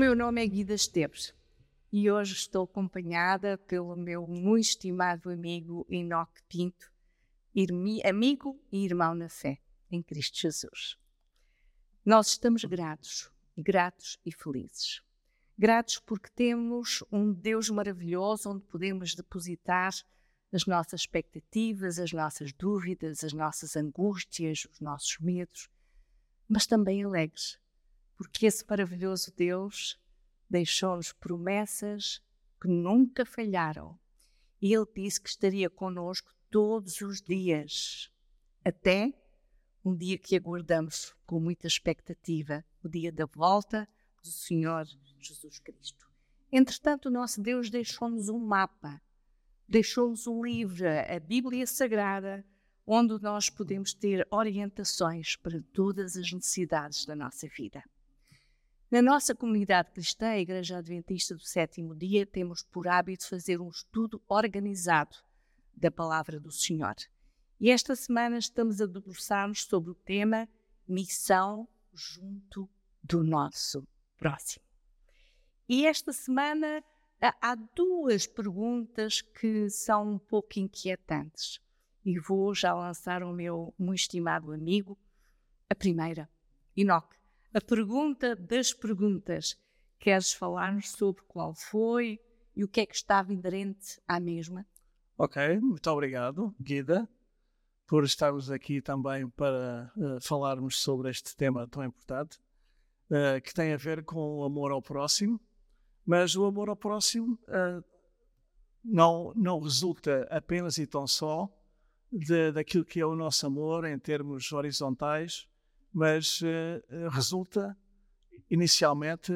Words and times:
meu 0.00 0.16
nome 0.16 0.42
é 0.42 0.46
Guida 0.46 0.72
Esteves 0.72 1.34
e 1.92 2.10
hoje 2.10 2.32
estou 2.32 2.64
acompanhada 2.64 3.58
pelo 3.58 3.94
meu 3.94 4.26
muito 4.26 4.64
estimado 4.64 5.28
amigo 5.28 5.86
Enoque 5.90 6.42
Pinto, 6.48 6.90
amigo 8.06 8.58
e 8.72 8.82
irmão 8.82 9.14
na 9.14 9.28
fé 9.28 9.58
em 9.90 10.02
Cristo 10.02 10.38
Jesus. 10.38 10.96
Nós 12.02 12.28
estamos 12.28 12.64
gratos, 12.64 13.30
gratos 13.54 14.18
e 14.24 14.32
felizes. 14.32 15.02
Gratos 15.58 15.98
porque 15.98 16.30
temos 16.30 17.04
um 17.12 17.30
Deus 17.30 17.68
maravilhoso 17.68 18.52
onde 18.52 18.64
podemos 18.64 19.14
depositar 19.14 19.92
as 20.50 20.64
nossas 20.64 21.02
expectativas, 21.02 21.98
as 21.98 22.10
nossas 22.10 22.54
dúvidas, 22.54 23.22
as 23.22 23.34
nossas 23.34 23.76
angústias, 23.76 24.66
os 24.72 24.80
nossos 24.80 25.18
medos, 25.18 25.68
mas 26.48 26.66
também 26.66 27.04
alegres, 27.04 27.60
porque 28.20 28.44
esse 28.44 28.62
maravilhoso 28.68 29.32
Deus 29.34 29.98
deixou-nos 30.50 31.10
promessas 31.10 32.20
que 32.60 32.68
nunca 32.68 33.24
falharam. 33.24 33.98
E 34.60 34.74
Ele 34.74 34.84
disse 34.94 35.18
que 35.18 35.30
estaria 35.30 35.70
conosco 35.70 36.30
todos 36.50 37.00
os 37.00 37.22
dias, 37.22 38.12
até 38.62 39.10
um 39.82 39.96
dia 39.96 40.18
que 40.18 40.36
aguardamos 40.36 41.14
com 41.24 41.40
muita 41.40 41.66
expectativa, 41.66 42.62
o 42.84 42.90
dia 42.90 43.10
da 43.10 43.24
volta 43.24 43.88
do 44.22 44.28
Senhor 44.28 44.86
Jesus 45.18 45.58
Cristo. 45.58 46.06
Entretanto, 46.52 47.06
o 47.06 47.10
nosso 47.10 47.40
Deus 47.40 47.70
deixou-nos 47.70 48.28
um 48.28 48.38
mapa, 48.38 49.00
deixou-nos 49.66 50.26
um 50.26 50.44
livro, 50.44 50.86
a 50.86 51.18
Bíblia 51.18 51.66
Sagrada, 51.66 52.44
onde 52.86 53.18
nós 53.22 53.48
podemos 53.48 53.94
ter 53.94 54.28
orientações 54.30 55.36
para 55.36 55.62
todas 55.72 56.18
as 56.18 56.30
necessidades 56.30 57.06
da 57.06 57.16
nossa 57.16 57.48
vida. 57.48 57.82
Na 58.90 59.00
nossa 59.00 59.36
comunidade 59.36 59.92
cristã, 59.92 60.30
a 60.30 60.40
Igreja 60.40 60.78
Adventista 60.78 61.36
do 61.36 61.42
Sétimo 61.42 61.94
Dia, 61.94 62.26
temos 62.26 62.64
por 62.64 62.88
hábito 62.88 63.28
fazer 63.28 63.60
um 63.60 63.68
estudo 63.68 64.20
organizado 64.28 65.16
da 65.72 65.92
Palavra 65.92 66.40
do 66.40 66.50
Senhor. 66.50 66.96
E 67.60 67.70
esta 67.70 67.94
semana 67.94 68.36
estamos 68.36 68.80
a 68.80 68.86
debruçar-nos 68.86 69.62
sobre 69.62 69.92
o 69.92 69.94
tema 69.94 70.48
Missão 70.88 71.68
junto 71.94 72.68
do 73.00 73.22
nosso 73.22 73.86
próximo. 74.18 74.64
E 75.68 75.86
esta 75.86 76.12
semana 76.12 76.82
há 77.40 77.54
duas 77.54 78.26
perguntas 78.26 79.22
que 79.22 79.70
são 79.70 80.14
um 80.14 80.18
pouco 80.18 80.58
inquietantes. 80.58 81.60
E 82.04 82.18
vou 82.18 82.52
já 82.52 82.74
lançar 82.74 83.22
o 83.22 83.32
meu 83.32 83.72
muito 83.78 84.00
estimado 84.00 84.50
amigo. 84.50 84.98
A 85.68 85.76
primeira, 85.76 86.28
Enoque 86.76 87.19
a 87.52 87.60
pergunta 87.60 88.36
das 88.36 88.72
perguntas. 88.72 89.56
Queres 89.98 90.32
falar-nos 90.32 90.90
sobre 90.92 91.22
qual 91.24 91.54
foi 91.54 92.18
e 92.56 92.64
o 92.64 92.68
que 92.68 92.80
é 92.80 92.86
que 92.86 92.94
estava 92.94 93.32
inerente 93.32 94.00
à 94.06 94.18
mesma? 94.18 94.66
Ok, 95.18 95.60
muito 95.60 95.90
obrigado, 95.90 96.54
Guida, 96.58 97.08
por 97.86 98.04
estarmos 98.04 98.50
aqui 98.50 98.80
também 98.80 99.28
para 99.28 99.92
uh, 99.96 100.20
falarmos 100.22 100.80
sobre 100.80 101.10
este 101.10 101.36
tema 101.36 101.66
tão 101.68 101.84
importante, 101.84 102.38
uh, 103.10 103.40
que 103.42 103.52
tem 103.52 103.74
a 103.74 103.76
ver 103.76 104.04
com 104.04 104.38
o 104.38 104.44
amor 104.44 104.72
ao 104.72 104.80
próximo, 104.80 105.38
mas 106.06 106.34
o 106.34 106.46
amor 106.46 106.70
ao 106.70 106.76
próximo 106.76 107.38
uh, 107.48 107.84
não, 108.82 109.34
não 109.36 109.60
resulta 109.60 110.26
apenas 110.30 110.78
e 110.78 110.86
tão 110.86 111.06
só 111.06 111.48
de, 112.10 112.52
daquilo 112.52 112.84
que 112.84 113.00
é 113.00 113.04
o 113.04 113.14
nosso 113.14 113.46
amor 113.46 113.84
em 113.84 113.98
termos 113.98 114.50
horizontais, 114.52 115.46
mas 115.92 116.40
uh, 116.40 117.08
resulta 117.10 117.76
inicialmente 118.50 119.32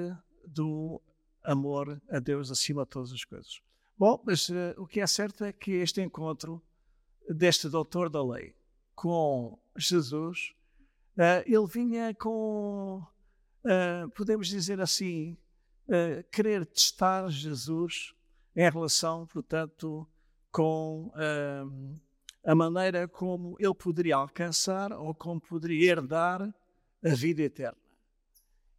do 0.47 1.01
amor 1.43 2.01
a 2.11 2.19
Deus 2.19 2.51
acima 2.51 2.85
de 2.85 2.91
todas 2.91 3.13
as 3.13 3.25
coisas. 3.25 3.61
Bom, 3.99 4.23
mas 4.25 4.49
uh, 4.49 4.75
o 4.77 4.87
que 4.87 5.01
é 5.01 5.07
certo 5.07 5.45
é 5.45 5.53
que 5.53 5.73
este 5.73 6.01
encontro 6.01 6.63
deste 7.29 7.69
doutor 7.69 8.09
da 8.09 8.23
lei 8.23 8.55
com 8.95 9.59
Jesus, 9.77 10.53
uh, 11.17 11.43
ele 11.47 11.67
vinha 11.67 12.15
com, 12.15 13.05
podemos 14.15 14.47
dizer 14.49 14.81
assim, 14.81 15.37
querer 16.31 16.67
testar 16.67 17.29
Jesus 17.29 18.15
em 18.55 18.71
relação, 18.71 19.27
portanto, 19.27 20.07
com 20.53 21.11
a 22.45 22.55
maneira 22.55 23.09
como 23.09 23.57
ele 23.59 23.75
poderia 23.75 24.17
alcançar 24.17 24.93
ou 24.93 25.15
como 25.15 25.41
poderia 25.41 25.93
herdar 25.93 26.43
a 27.03 27.15
vida 27.15 27.43
eterna. 27.43 27.79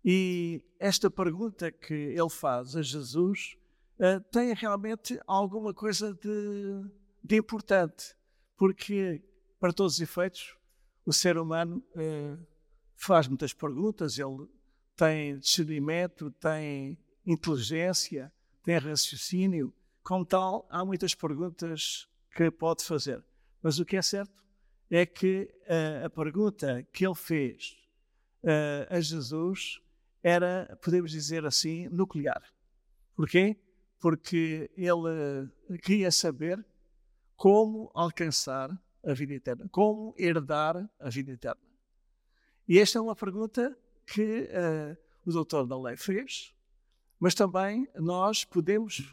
E 0.03 0.63
esta 0.79 1.09
pergunta 1.09 1.71
que 1.71 1.93
ele 1.93 2.29
faz 2.29 2.75
a 2.75 2.81
Jesus 2.83 3.57
uh, 3.99 4.21
tem 4.31 4.53
realmente 4.53 5.19
alguma 5.25 5.73
coisa 5.73 6.13
de, 6.13 6.85
de, 7.23 7.37
importante, 7.37 8.15
porque, 8.55 9.23
para 9.59 9.73
todos 9.73 9.95
os 9.95 10.01
efeitos, 10.01 10.55
o 11.03 11.11
ser 11.11 11.39
humano 11.39 11.83
uh, 11.95 12.37
faz 12.95 13.27
muitas 13.27 13.51
perguntas, 13.51 14.19
ele 14.19 14.47
tem 14.95 15.39
discernimento, 15.39 16.29
tem 16.31 16.99
inteligência, 17.25 18.31
tem 18.63 18.77
raciocínio. 18.77 19.73
Como 20.03 20.23
tal, 20.23 20.67
há 20.69 20.85
muitas 20.85 21.15
perguntas 21.15 22.07
que 22.35 22.51
pode 22.51 22.83
fazer. 22.83 23.23
Mas 23.65 23.79
o 23.79 23.83
que 23.83 23.97
é 23.97 24.01
certo 24.03 24.45
é 24.91 25.07
que 25.07 25.51
uh, 25.63 26.05
a 26.05 26.09
pergunta 26.11 26.87
que 26.93 27.03
ele 27.03 27.15
fez 27.15 27.75
uh, 28.43 28.93
a 28.95 29.01
Jesus 29.01 29.81
era, 30.21 30.77
podemos 30.83 31.09
dizer 31.09 31.43
assim, 31.47 31.87
nuclear. 31.87 32.43
Porquê? 33.15 33.57
Porque 33.99 34.69
ele 34.77 34.91
uh, 34.91 35.79
queria 35.81 36.11
saber 36.11 36.63
como 37.35 37.89
alcançar 37.95 38.69
a 39.03 39.13
vida 39.15 39.33
eterna, 39.33 39.67
como 39.71 40.13
herdar 40.15 40.87
a 40.99 41.09
vida 41.09 41.31
eterna. 41.31 41.65
E 42.67 42.77
esta 42.77 42.99
é 42.99 43.01
uma 43.01 43.15
pergunta 43.15 43.75
que 44.05 44.47
o 45.25 45.31
doutor 45.31 45.65
da 45.65 45.75
lei 45.75 45.97
fez, 45.97 46.53
mas 47.19 47.33
também 47.33 47.87
nós 47.95 48.45
podemos 48.45 49.11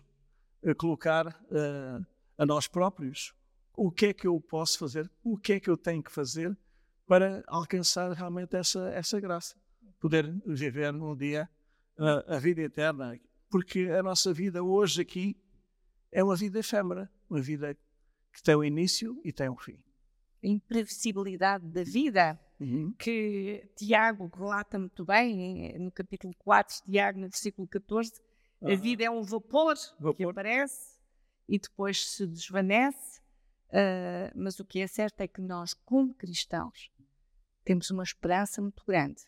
colocar 0.76 1.26
a 2.36 2.44
nós 2.46 2.68
próprios 2.68 3.34
o 3.76 3.90
que 3.90 4.06
é 4.06 4.12
que 4.12 4.26
eu 4.26 4.40
posso 4.40 4.78
fazer, 4.78 5.10
o 5.22 5.36
que 5.36 5.54
é 5.54 5.60
que 5.60 5.70
eu 5.70 5.76
tenho 5.76 6.02
que 6.02 6.12
fazer 6.12 6.56
para 7.06 7.42
alcançar 7.46 8.12
realmente 8.12 8.56
essa, 8.56 8.88
essa 8.90 9.20
graça. 9.20 9.56
Poder 10.00 10.32
viver 10.46 10.92
um 10.94 11.16
dia 11.16 11.48
a, 11.98 12.36
a 12.36 12.38
vida 12.38 12.62
eterna. 12.62 13.18
Porque 13.50 13.88
a 13.88 14.02
nossa 14.02 14.32
vida 14.32 14.62
hoje 14.62 15.02
aqui 15.02 15.36
é 16.10 16.22
uma 16.24 16.36
vida 16.36 16.58
efêmera, 16.58 17.10
uma 17.28 17.40
vida 17.40 17.76
que 18.32 18.42
tem 18.42 18.56
um 18.56 18.64
início 18.64 19.20
e 19.24 19.32
tem 19.32 19.48
um 19.48 19.56
fim. 19.56 19.78
A 20.42 20.46
imprevisibilidade 20.46 21.66
da 21.68 21.84
vida, 21.84 22.40
uhum. 22.58 22.92
que 22.98 23.68
Tiago 23.76 24.30
relata 24.34 24.78
muito 24.78 25.04
bem, 25.04 25.78
no 25.78 25.92
capítulo 25.92 26.34
4, 26.38 26.82
Tiago, 26.84 27.20
no 27.20 27.28
versículo 27.28 27.68
14, 27.68 28.12
a 28.62 28.74
vida 28.74 29.04
é 29.04 29.10
um 29.10 29.22
vapor, 29.22 29.74
vapor, 29.98 30.14
que 30.14 30.24
aparece 30.24 30.98
e 31.48 31.58
depois 31.58 32.12
se 32.12 32.26
desvanece 32.26 33.21
Uh, 33.72 34.30
mas 34.34 34.60
o 34.60 34.64
que 34.66 34.80
é 34.80 34.86
certo 34.86 35.22
é 35.22 35.26
que 35.26 35.40
nós, 35.40 35.72
como 35.72 36.12
cristãos, 36.12 36.90
temos 37.64 37.90
uma 37.90 38.02
esperança 38.02 38.60
muito 38.60 38.84
grande. 38.86 39.22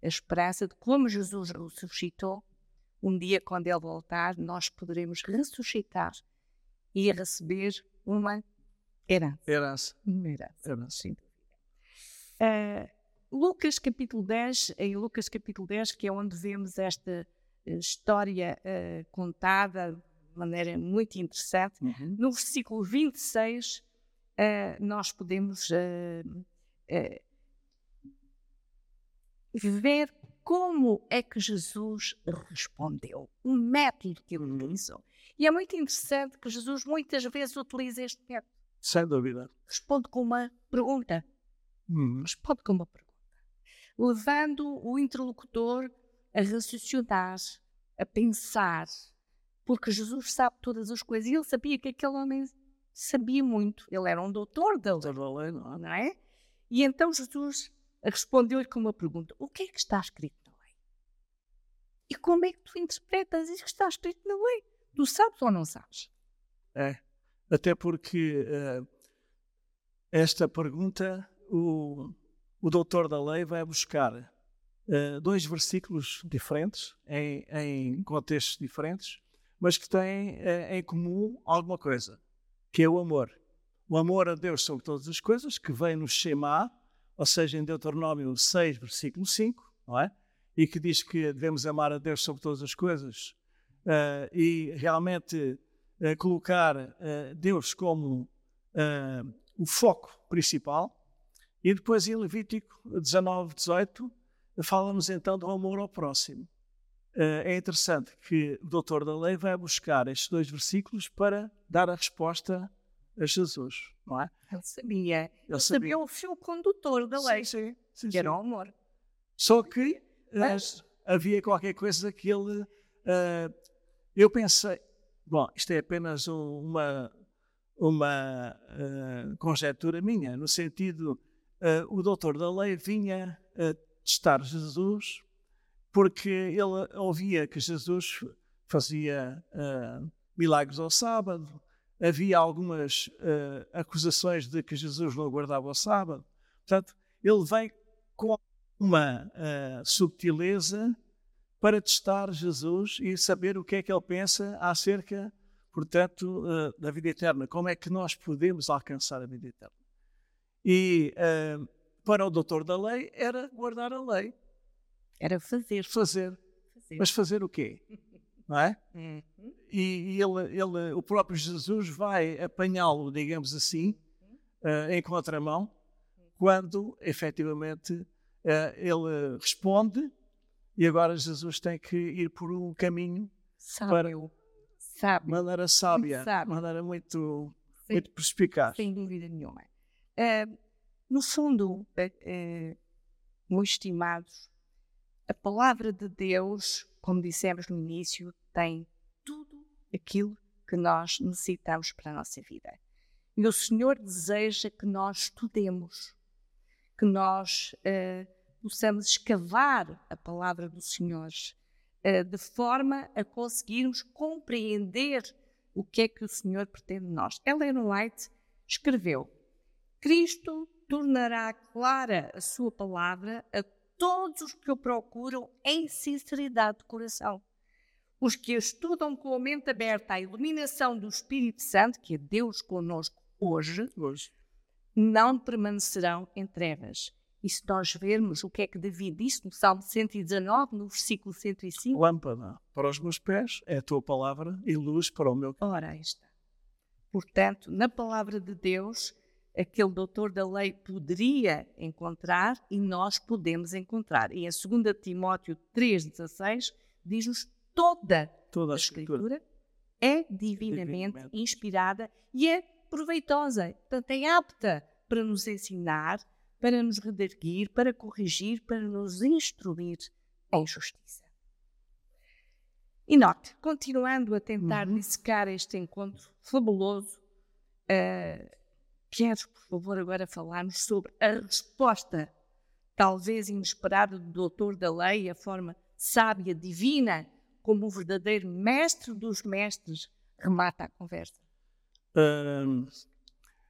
A 0.00 0.06
esperança 0.06 0.68
de 0.68 0.76
como 0.76 1.08
Jesus 1.08 1.50
ressuscitou, 1.50 2.44
um 3.02 3.18
dia, 3.18 3.40
quando 3.40 3.66
Ele 3.66 3.80
voltar, 3.80 4.38
nós 4.38 4.68
poderemos 4.68 5.22
ressuscitar 5.22 6.12
e 6.94 7.10
receber 7.10 7.84
uma 8.06 8.42
herança. 9.08 9.50
Herança. 9.50 9.96
Uma 10.06 10.28
herança. 10.28 10.70
herança. 10.70 11.02
Sim. 11.02 11.16
Uh, 12.40 12.88
Lucas 13.30 13.80
capítulo 13.80 14.22
10, 14.22 14.74
em 14.78 14.96
Lucas 14.96 15.28
capítulo 15.28 15.66
10, 15.66 15.92
que 15.92 16.06
é 16.06 16.12
onde 16.12 16.36
vemos 16.36 16.78
esta 16.78 17.26
história 17.66 18.56
uh, 18.60 19.04
contada 19.10 20.00
maneira 20.36 20.76
muito 20.78 21.16
interessante. 21.16 21.82
Uhum. 21.82 22.16
No 22.18 22.30
versículo 22.30 22.82
26, 22.82 23.78
uh, 23.78 23.82
eh, 24.36 24.76
nós 24.80 25.12
podemos 25.12 25.70
uh, 25.70 26.44
uh, 26.90 27.20
ver 29.54 30.12
como 30.42 31.04
é 31.08 31.22
que 31.22 31.40
Jesus 31.40 32.14
respondeu, 32.50 33.30
o 33.42 33.54
método 33.54 34.22
que 34.26 34.34
ele 34.36 34.44
utilizou. 34.44 35.02
E 35.38 35.46
é 35.46 35.50
muito 35.50 35.74
interessante 35.74 36.38
que 36.38 36.48
Jesus 36.50 36.84
muitas 36.84 37.24
vezes 37.24 37.56
utiliza 37.56 38.02
este 38.02 38.22
método. 38.28 38.52
Sem 38.80 39.06
dúvida. 39.06 39.50
Responde 39.66 40.08
com 40.10 40.20
uma 40.20 40.52
pergunta. 40.70 41.24
Uhum. 41.88 42.20
Responde 42.22 42.62
com 42.62 42.74
uma 42.74 42.86
pergunta. 42.86 43.14
Levando 43.98 44.80
o 44.84 44.98
interlocutor 44.98 45.90
a 46.34 46.42
raciocinar, 46.42 47.36
a 47.98 48.04
pensar, 48.04 48.86
porque 49.64 49.90
Jesus 49.90 50.32
sabe 50.32 50.56
todas 50.60 50.90
as 50.90 51.02
coisas 51.02 51.28
e 51.28 51.34
ele 51.34 51.44
sabia 51.44 51.78
que 51.78 51.88
aquele 51.88 52.12
homem 52.12 52.44
sabia 52.92 53.42
muito. 53.42 53.86
Ele 53.90 54.08
era 54.08 54.22
um 54.22 54.30
doutor 54.30 54.78
da 54.78 54.94
lei, 54.94 55.50
não 55.50 55.92
é? 55.92 56.16
E 56.70 56.82
então 56.82 57.12
Jesus 57.12 57.72
respondeu-lhe 58.02 58.66
com 58.66 58.80
uma 58.80 58.92
pergunta: 58.92 59.34
O 59.38 59.48
que 59.48 59.64
é 59.64 59.66
que 59.68 59.78
está 59.78 59.98
escrito 60.00 60.36
na 60.46 60.52
lei? 60.62 60.74
E 62.10 62.14
como 62.14 62.44
é 62.44 62.52
que 62.52 62.60
tu 62.60 62.78
interpretas 62.78 63.48
isso 63.48 63.64
que 63.64 63.70
está 63.70 63.88
escrito 63.88 64.20
na 64.26 64.34
lei? 64.34 64.64
Tu 64.94 65.06
sabes 65.06 65.40
ou 65.42 65.50
não 65.50 65.64
sabes? 65.64 66.10
É. 66.74 66.98
Até 67.50 67.74
porque 67.74 68.42
uh, 68.42 68.86
esta 70.10 70.48
pergunta 70.48 71.28
o, 71.50 72.12
o 72.60 72.70
doutor 72.70 73.08
da 73.08 73.22
lei 73.22 73.44
vai 73.44 73.64
buscar 73.64 74.12
uh, 74.12 75.20
dois 75.20 75.44
versículos 75.44 76.22
diferentes, 76.24 76.94
em, 77.06 77.44
em, 77.50 78.02
contextos 78.02 78.56
diferentes, 78.56 79.20
mas 79.60 79.78
que 79.78 79.88
têm 79.88 80.36
uh, 80.36 80.74
em 80.74 80.82
comum 80.82 81.40
alguma 81.44 81.78
coisa, 81.78 82.20
que 82.72 82.82
é 82.82 82.88
o 82.88 82.98
amor. 82.98 83.30
O 83.88 83.96
amor 83.96 84.28
a 84.28 84.34
Deus 84.34 84.62
sobre 84.62 84.84
todas 84.84 85.08
as 85.08 85.20
coisas, 85.20 85.58
que 85.58 85.72
vem 85.72 85.96
no 85.96 86.08
Shema, 86.08 86.70
ou 87.16 87.26
seja, 87.26 87.58
em 87.58 87.64
Deuteronômio 87.64 88.36
6, 88.36 88.78
versículo 88.78 89.26
5, 89.26 89.72
não 89.86 90.00
é? 90.00 90.10
E 90.56 90.66
que 90.66 90.80
diz 90.80 91.02
que 91.02 91.32
devemos 91.32 91.66
amar 91.66 91.92
a 91.92 91.98
Deus 91.98 92.22
sobre 92.22 92.40
todas 92.40 92.62
as 92.62 92.74
coisas 92.74 93.34
uh, 93.84 94.28
e 94.32 94.72
realmente 94.76 95.58
uh, 96.00 96.16
colocar 96.18 96.76
uh, 96.76 97.34
Deus 97.36 97.74
como 97.74 98.28
o 99.56 99.66
foco 99.66 100.10
principal. 100.28 101.00
E 101.62 101.72
depois 101.72 102.08
em 102.08 102.16
Levítico 102.16 102.80
19, 102.84 103.54
18, 103.54 104.10
fala-nos 104.64 105.08
então 105.08 105.38
do 105.38 105.48
amor 105.48 105.78
ao 105.78 105.88
próximo. 105.88 106.48
É 107.16 107.56
interessante 107.56 108.16
que 108.26 108.58
o 108.62 108.66
doutor 108.66 109.04
da 109.04 109.16
lei 109.16 109.36
vai 109.36 109.56
buscar 109.56 110.08
estes 110.08 110.28
dois 110.28 110.50
versículos 110.50 111.08
para 111.08 111.50
dar 111.68 111.88
a 111.88 111.94
resposta 111.94 112.70
a 113.18 113.26
Jesus, 113.26 113.92
não 114.06 114.20
é? 114.20 114.28
Ele 114.50 114.62
sabia. 114.62 115.18
Ele, 115.20 115.30
Ele 115.48 115.60
sabia. 115.60 115.60
sabia 115.60 115.98
o 115.98 116.06
fio 116.06 116.36
condutor 116.36 117.06
da 117.06 117.20
lei, 117.20 117.44
sim, 117.44 117.74
sim, 117.92 118.08
que 118.08 118.18
era 118.18 118.32
o 118.32 118.40
amor. 118.40 118.72
Só 119.36 119.62
que 119.62 120.02
uh, 120.32 120.84
havia 121.04 121.40
qualquer 121.42 121.74
coisa 121.74 122.12
que 122.12 122.30
ele. 122.30 122.62
Uh, 122.62 123.52
eu 124.14 124.30
pensei, 124.30 124.80
bom, 125.26 125.48
isto 125.54 125.72
é 125.72 125.78
apenas 125.78 126.28
um, 126.28 126.60
uma, 126.60 127.12
uma 127.76 128.56
uh, 128.70 129.36
conjectura 129.38 130.00
minha, 130.00 130.36
no 130.36 130.46
sentido, 130.46 131.18
o 131.88 132.02
doutor 132.02 132.36
da 132.36 132.50
lei 132.50 132.76
vinha 132.76 133.38
testar 134.04 134.42
Jesus 134.42 135.23
porque 135.94 136.28
ele 136.28 136.88
ouvia 136.96 137.46
que 137.46 137.60
Jesus 137.60 138.20
fazia 138.66 139.42
milagres 140.36 140.80
ao 140.80 140.90
sábado, 140.90 141.48
havia 142.02 142.36
algumas 142.36 143.06
uh, 143.06 143.66
acusações 143.72 144.48
de 144.48 144.62
que 144.62 144.74
Jesus 144.74 145.14
não 145.14 145.30
guardava 145.30 145.68
o 145.68 145.74
sábado. 145.74 146.24
Portanto, 146.58 146.96
ele 147.22 147.44
vem 147.44 147.70
com 148.16 148.36
uma 148.78 149.24
uh, 149.26 149.84
subtileza 149.84 150.94
para 151.60 151.80
testar 151.80 152.32
Jesus 152.32 152.98
e 153.00 153.16
saber 153.16 153.56
o 153.56 153.64
que 153.64 153.76
é 153.76 153.82
que 153.82 153.92
ele 153.92 154.00
pensa 154.02 154.58
acerca, 154.60 155.32
portanto, 155.72 156.44
uh, 156.44 156.78
da 156.78 156.90
vida 156.90 157.08
eterna. 157.08 157.46
Como 157.46 157.68
é 157.68 157.76
que 157.76 157.88
nós 157.88 158.16
podemos 158.16 158.68
alcançar 158.68 159.22
a 159.22 159.26
vida 159.26 159.46
eterna? 159.46 159.76
E 160.64 161.14
para 162.04 162.26
o 162.26 162.30
doutor 162.30 162.64
da 162.64 162.76
lei 162.76 163.10
era 163.14 163.48
guardar 163.54 163.92
a 163.92 164.02
lei. 164.02 164.34
Era 165.18 165.40
fazer. 165.40 165.84
Fazer. 165.84 166.38
fazer. 166.74 166.96
Mas 166.98 167.10
fazer 167.10 167.42
o 167.42 167.48
quê? 167.48 167.80
não 168.48 168.58
é? 168.58 168.76
Uhum. 168.94 169.22
E, 169.70 170.20
ele, 170.20 170.52
ele, 170.52 170.92
o 170.92 171.02
próprio 171.02 171.36
Jesus 171.36 171.88
vai 171.88 172.38
apanhá-lo, 172.40 173.10
digamos 173.10 173.54
assim, 173.54 173.98
uh, 174.62 174.90
em 174.90 175.02
contramão, 175.02 175.70
quando 176.38 176.96
efetivamente 177.00 177.92
uh, 177.94 178.06
ele 178.76 179.36
responde 179.40 180.10
e 180.76 180.86
agora 180.86 181.16
Jesus 181.16 181.58
tem 181.58 181.78
que 181.78 181.96
ir 181.96 182.28
por 182.30 182.50
um 182.50 182.74
caminho 182.74 183.30
Sábio. 183.58 183.90
para 183.90 184.30
Sábio. 184.78 185.30
maneira 185.30 185.66
sábia, 185.66 186.24
de 186.24 186.48
maneira 186.48 186.82
muito, 186.82 187.52
Sem, 187.86 187.96
muito 187.96 188.10
perspicaz. 188.10 188.76
Sem 188.76 188.92
dúvida 188.92 189.28
nenhuma. 189.28 189.62
Uh, 190.18 190.56
no 191.10 191.22
fundo, 191.22 191.86
meus 193.48 193.70
estimados, 193.70 194.50
a 195.28 195.34
palavra 195.34 195.92
de 195.92 196.08
Deus 196.08 196.86
como 197.04 197.20
dissemos 197.20 197.68
no 197.68 197.78
início, 197.78 198.32
tem 198.50 198.86
tudo 199.22 199.62
aquilo 199.94 200.34
que 200.66 200.74
nós 200.74 201.20
necessitamos 201.20 201.92
para 201.92 202.10
a 202.10 202.14
nossa 202.14 202.40
vida. 202.40 202.72
E 203.36 203.46
o 203.46 203.52
Senhor 203.52 203.98
deseja 203.98 204.70
que 204.70 204.86
nós 204.86 205.24
estudemos, 205.24 206.16
que 206.98 207.04
nós 207.04 207.74
uh, 207.80 208.26
possamos 208.62 209.06
escavar 209.06 210.02
a 210.08 210.16
palavra 210.16 210.66
do 210.66 210.80
Senhor, 210.80 211.28
uh, 211.28 212.24
de 212.24 212.38
forma 212.38 213.10
a 213.14 213.22
conseguirmos 213.22 214.00
compreender 214.00 215.22
o 215.74 215.84
que 215.84 216.02
é 216.02 216.08
que 216.08 216.24
o 216.24 216.28
Senhor 216.28 216.66
pretende 216.66 217.04
de 217.04 217.12
nós. 217.12 217.38
Ellen 217.44 217.80
White 217.80 218.30
escreveu: 218.66 219.30
Cristo 220.00 220.66
tornará 220.88 221.52
clara 221.52 222.30
a 222.32 222.40
sua 222.40 222.72
palavra 222.72 223.44
a 223.52 223.62
todos 223.98 224.40
os 224.40 224.54
que 224.54 224.70
o 224.70 224.76
procuram 224.76 225.50
em 225.64 225.88
sinceridade 225.88 226.78
de 226.78 226.84
coração. 226.84 227.42
Os 228.20 228.36
que 228.36 228.54
estudam 228.54 229.14
com 229.16 229.34
a 229.34 229.38
mente 229.38 229.70
aberta 229.70 230.14
à 230.14 230.20
iluminação 230.20 230.98
do 230.98 231.08
Espírito 231.08 231.62
Santo, 231.62 232.00
que 232.00 232.14
é 232.14 232.18
Deus 232.18 232.62
conosco 232.62 233.22
hoje, 233.38 233.90
hoje. 233.96 234.30
não 234.96 235.38
permanecerão 235.38 236.28
em 236.36 236.46
trevas. 236.46 237.12
E 237.42 237.48
se 237.50 237.62
nós 237.68 237.92
vermos 237.94 238.42
o 238.42 238.48
que 238.48 238.62
é 238.62 238.66
que 238.66 238.78
David 238.78 239.16
disse 239.16 239.44
no 239.44 239.52
Salmo 239.52 239.82
119, 239.82 240.76
no 240.76 240.88
versículo 240.88 241.34
105... 241.34 242.00
Lâmpada 242.00 242.58
para 242.72 242.88
os 242.88 242.98
meus 242.98 243.18
pés 243.18 243.60
é 243.66 243.78
a 243.78 243.82
tua 243.82 244.00
palavra 244.00 244.58
e 244.64 244.76
luz 244.76 245.10
para 245.10 245.30
o 245.30 245.34
meu... 245.34 245.54
Ora, 245.60 245.94
está. 245.96 246.26
Portanto, 247.12 247.70
na 247.70 247.88
palavra 247.88 248.40
de 248.40 248.54
Deus 248.54 249.14
aquele 249.56 249.90
doutor 249.90 250.32
da 250.32 250.46
lei 250.46 250.72
poderia 250.72 251.66
encontrar 251.78 252.60
e 252.70 252.78
nós 252.78 253.18
podemos 253.18 253.72
encontrar. 253.72 254.32
E 254.32 254.46
em 254.46 254.48
2 254.48 254.96
Timóteo 255.00 255.56
3,16 255.74 256.72
diz-nos 257.04 257.48
toda, 257.74 258.26
toda 258.50 258.72
a, 258.72 258.74
a 258.74 258.76
escritura, 258.76 259.36
escritura 259.36 259.54
é 260.00 260.24
divinamente, 260.30 261.12
divinamente 261.12 261.28
inspirada 261.32 262.10
e 262.32 262.48
é 262.48 262.62
proveitosa, 262.90 263.72
portanto 263.88 264.10
é 264.10 264.26
apta 264.26 264.84
para 265.08 265.22
nos 265.22 265.46
ensinar, 265.46 266.18
para 266.60 266.82
nos 266.82 266.98
redarguir, 266.98 267.70
para 267.70 267.92
corrigir, 267.92 268.60
para 268.62 268.80
nos 268.80 269.22
instruir 269.22 269.98
em 270.52 270.66
justiça. 270.66 271.24
E 273.06 273.16
note, 273.16 273.54
continuando 273.60 274.34
a 274.34 274.40
tentar 274.40 274.88
uhum. 274.88 274.94
dissecar 274.94 275.46
este 275.46 275.76
encontro 275.76 276.30
fabuloso, 276.40 277.18
uh, 277.90 278.56
Quero, 279.16 279.48
por 279.48 279.68
favor, 279.68 279.96
agora 279.96 280.26
falarmos 280.26 280.84
sobre 280.84 281.12
a 281.20 281.34
resposta, 281.34 282.28
talvez 282.96 283.48
inesperada, 283.48 284.18
do 284.18 284.32
doutor 284.32 284.74
da 284.74 284.92
lei, 284.92 285.30
a 285.30 285.36
forma 285.36 285.76
sábia, 285.96 286.52
divina, 286.52 287.24
como 287.62 287.86
o 287.86 287.90
verdadeiro 287.90 288.48
mestre 288.48 289.14
dos 289.14 289.44
mestres 289.44 290.10
remata 290.36 290.84
a 290.84 290.88
conversa. 290.88 291.40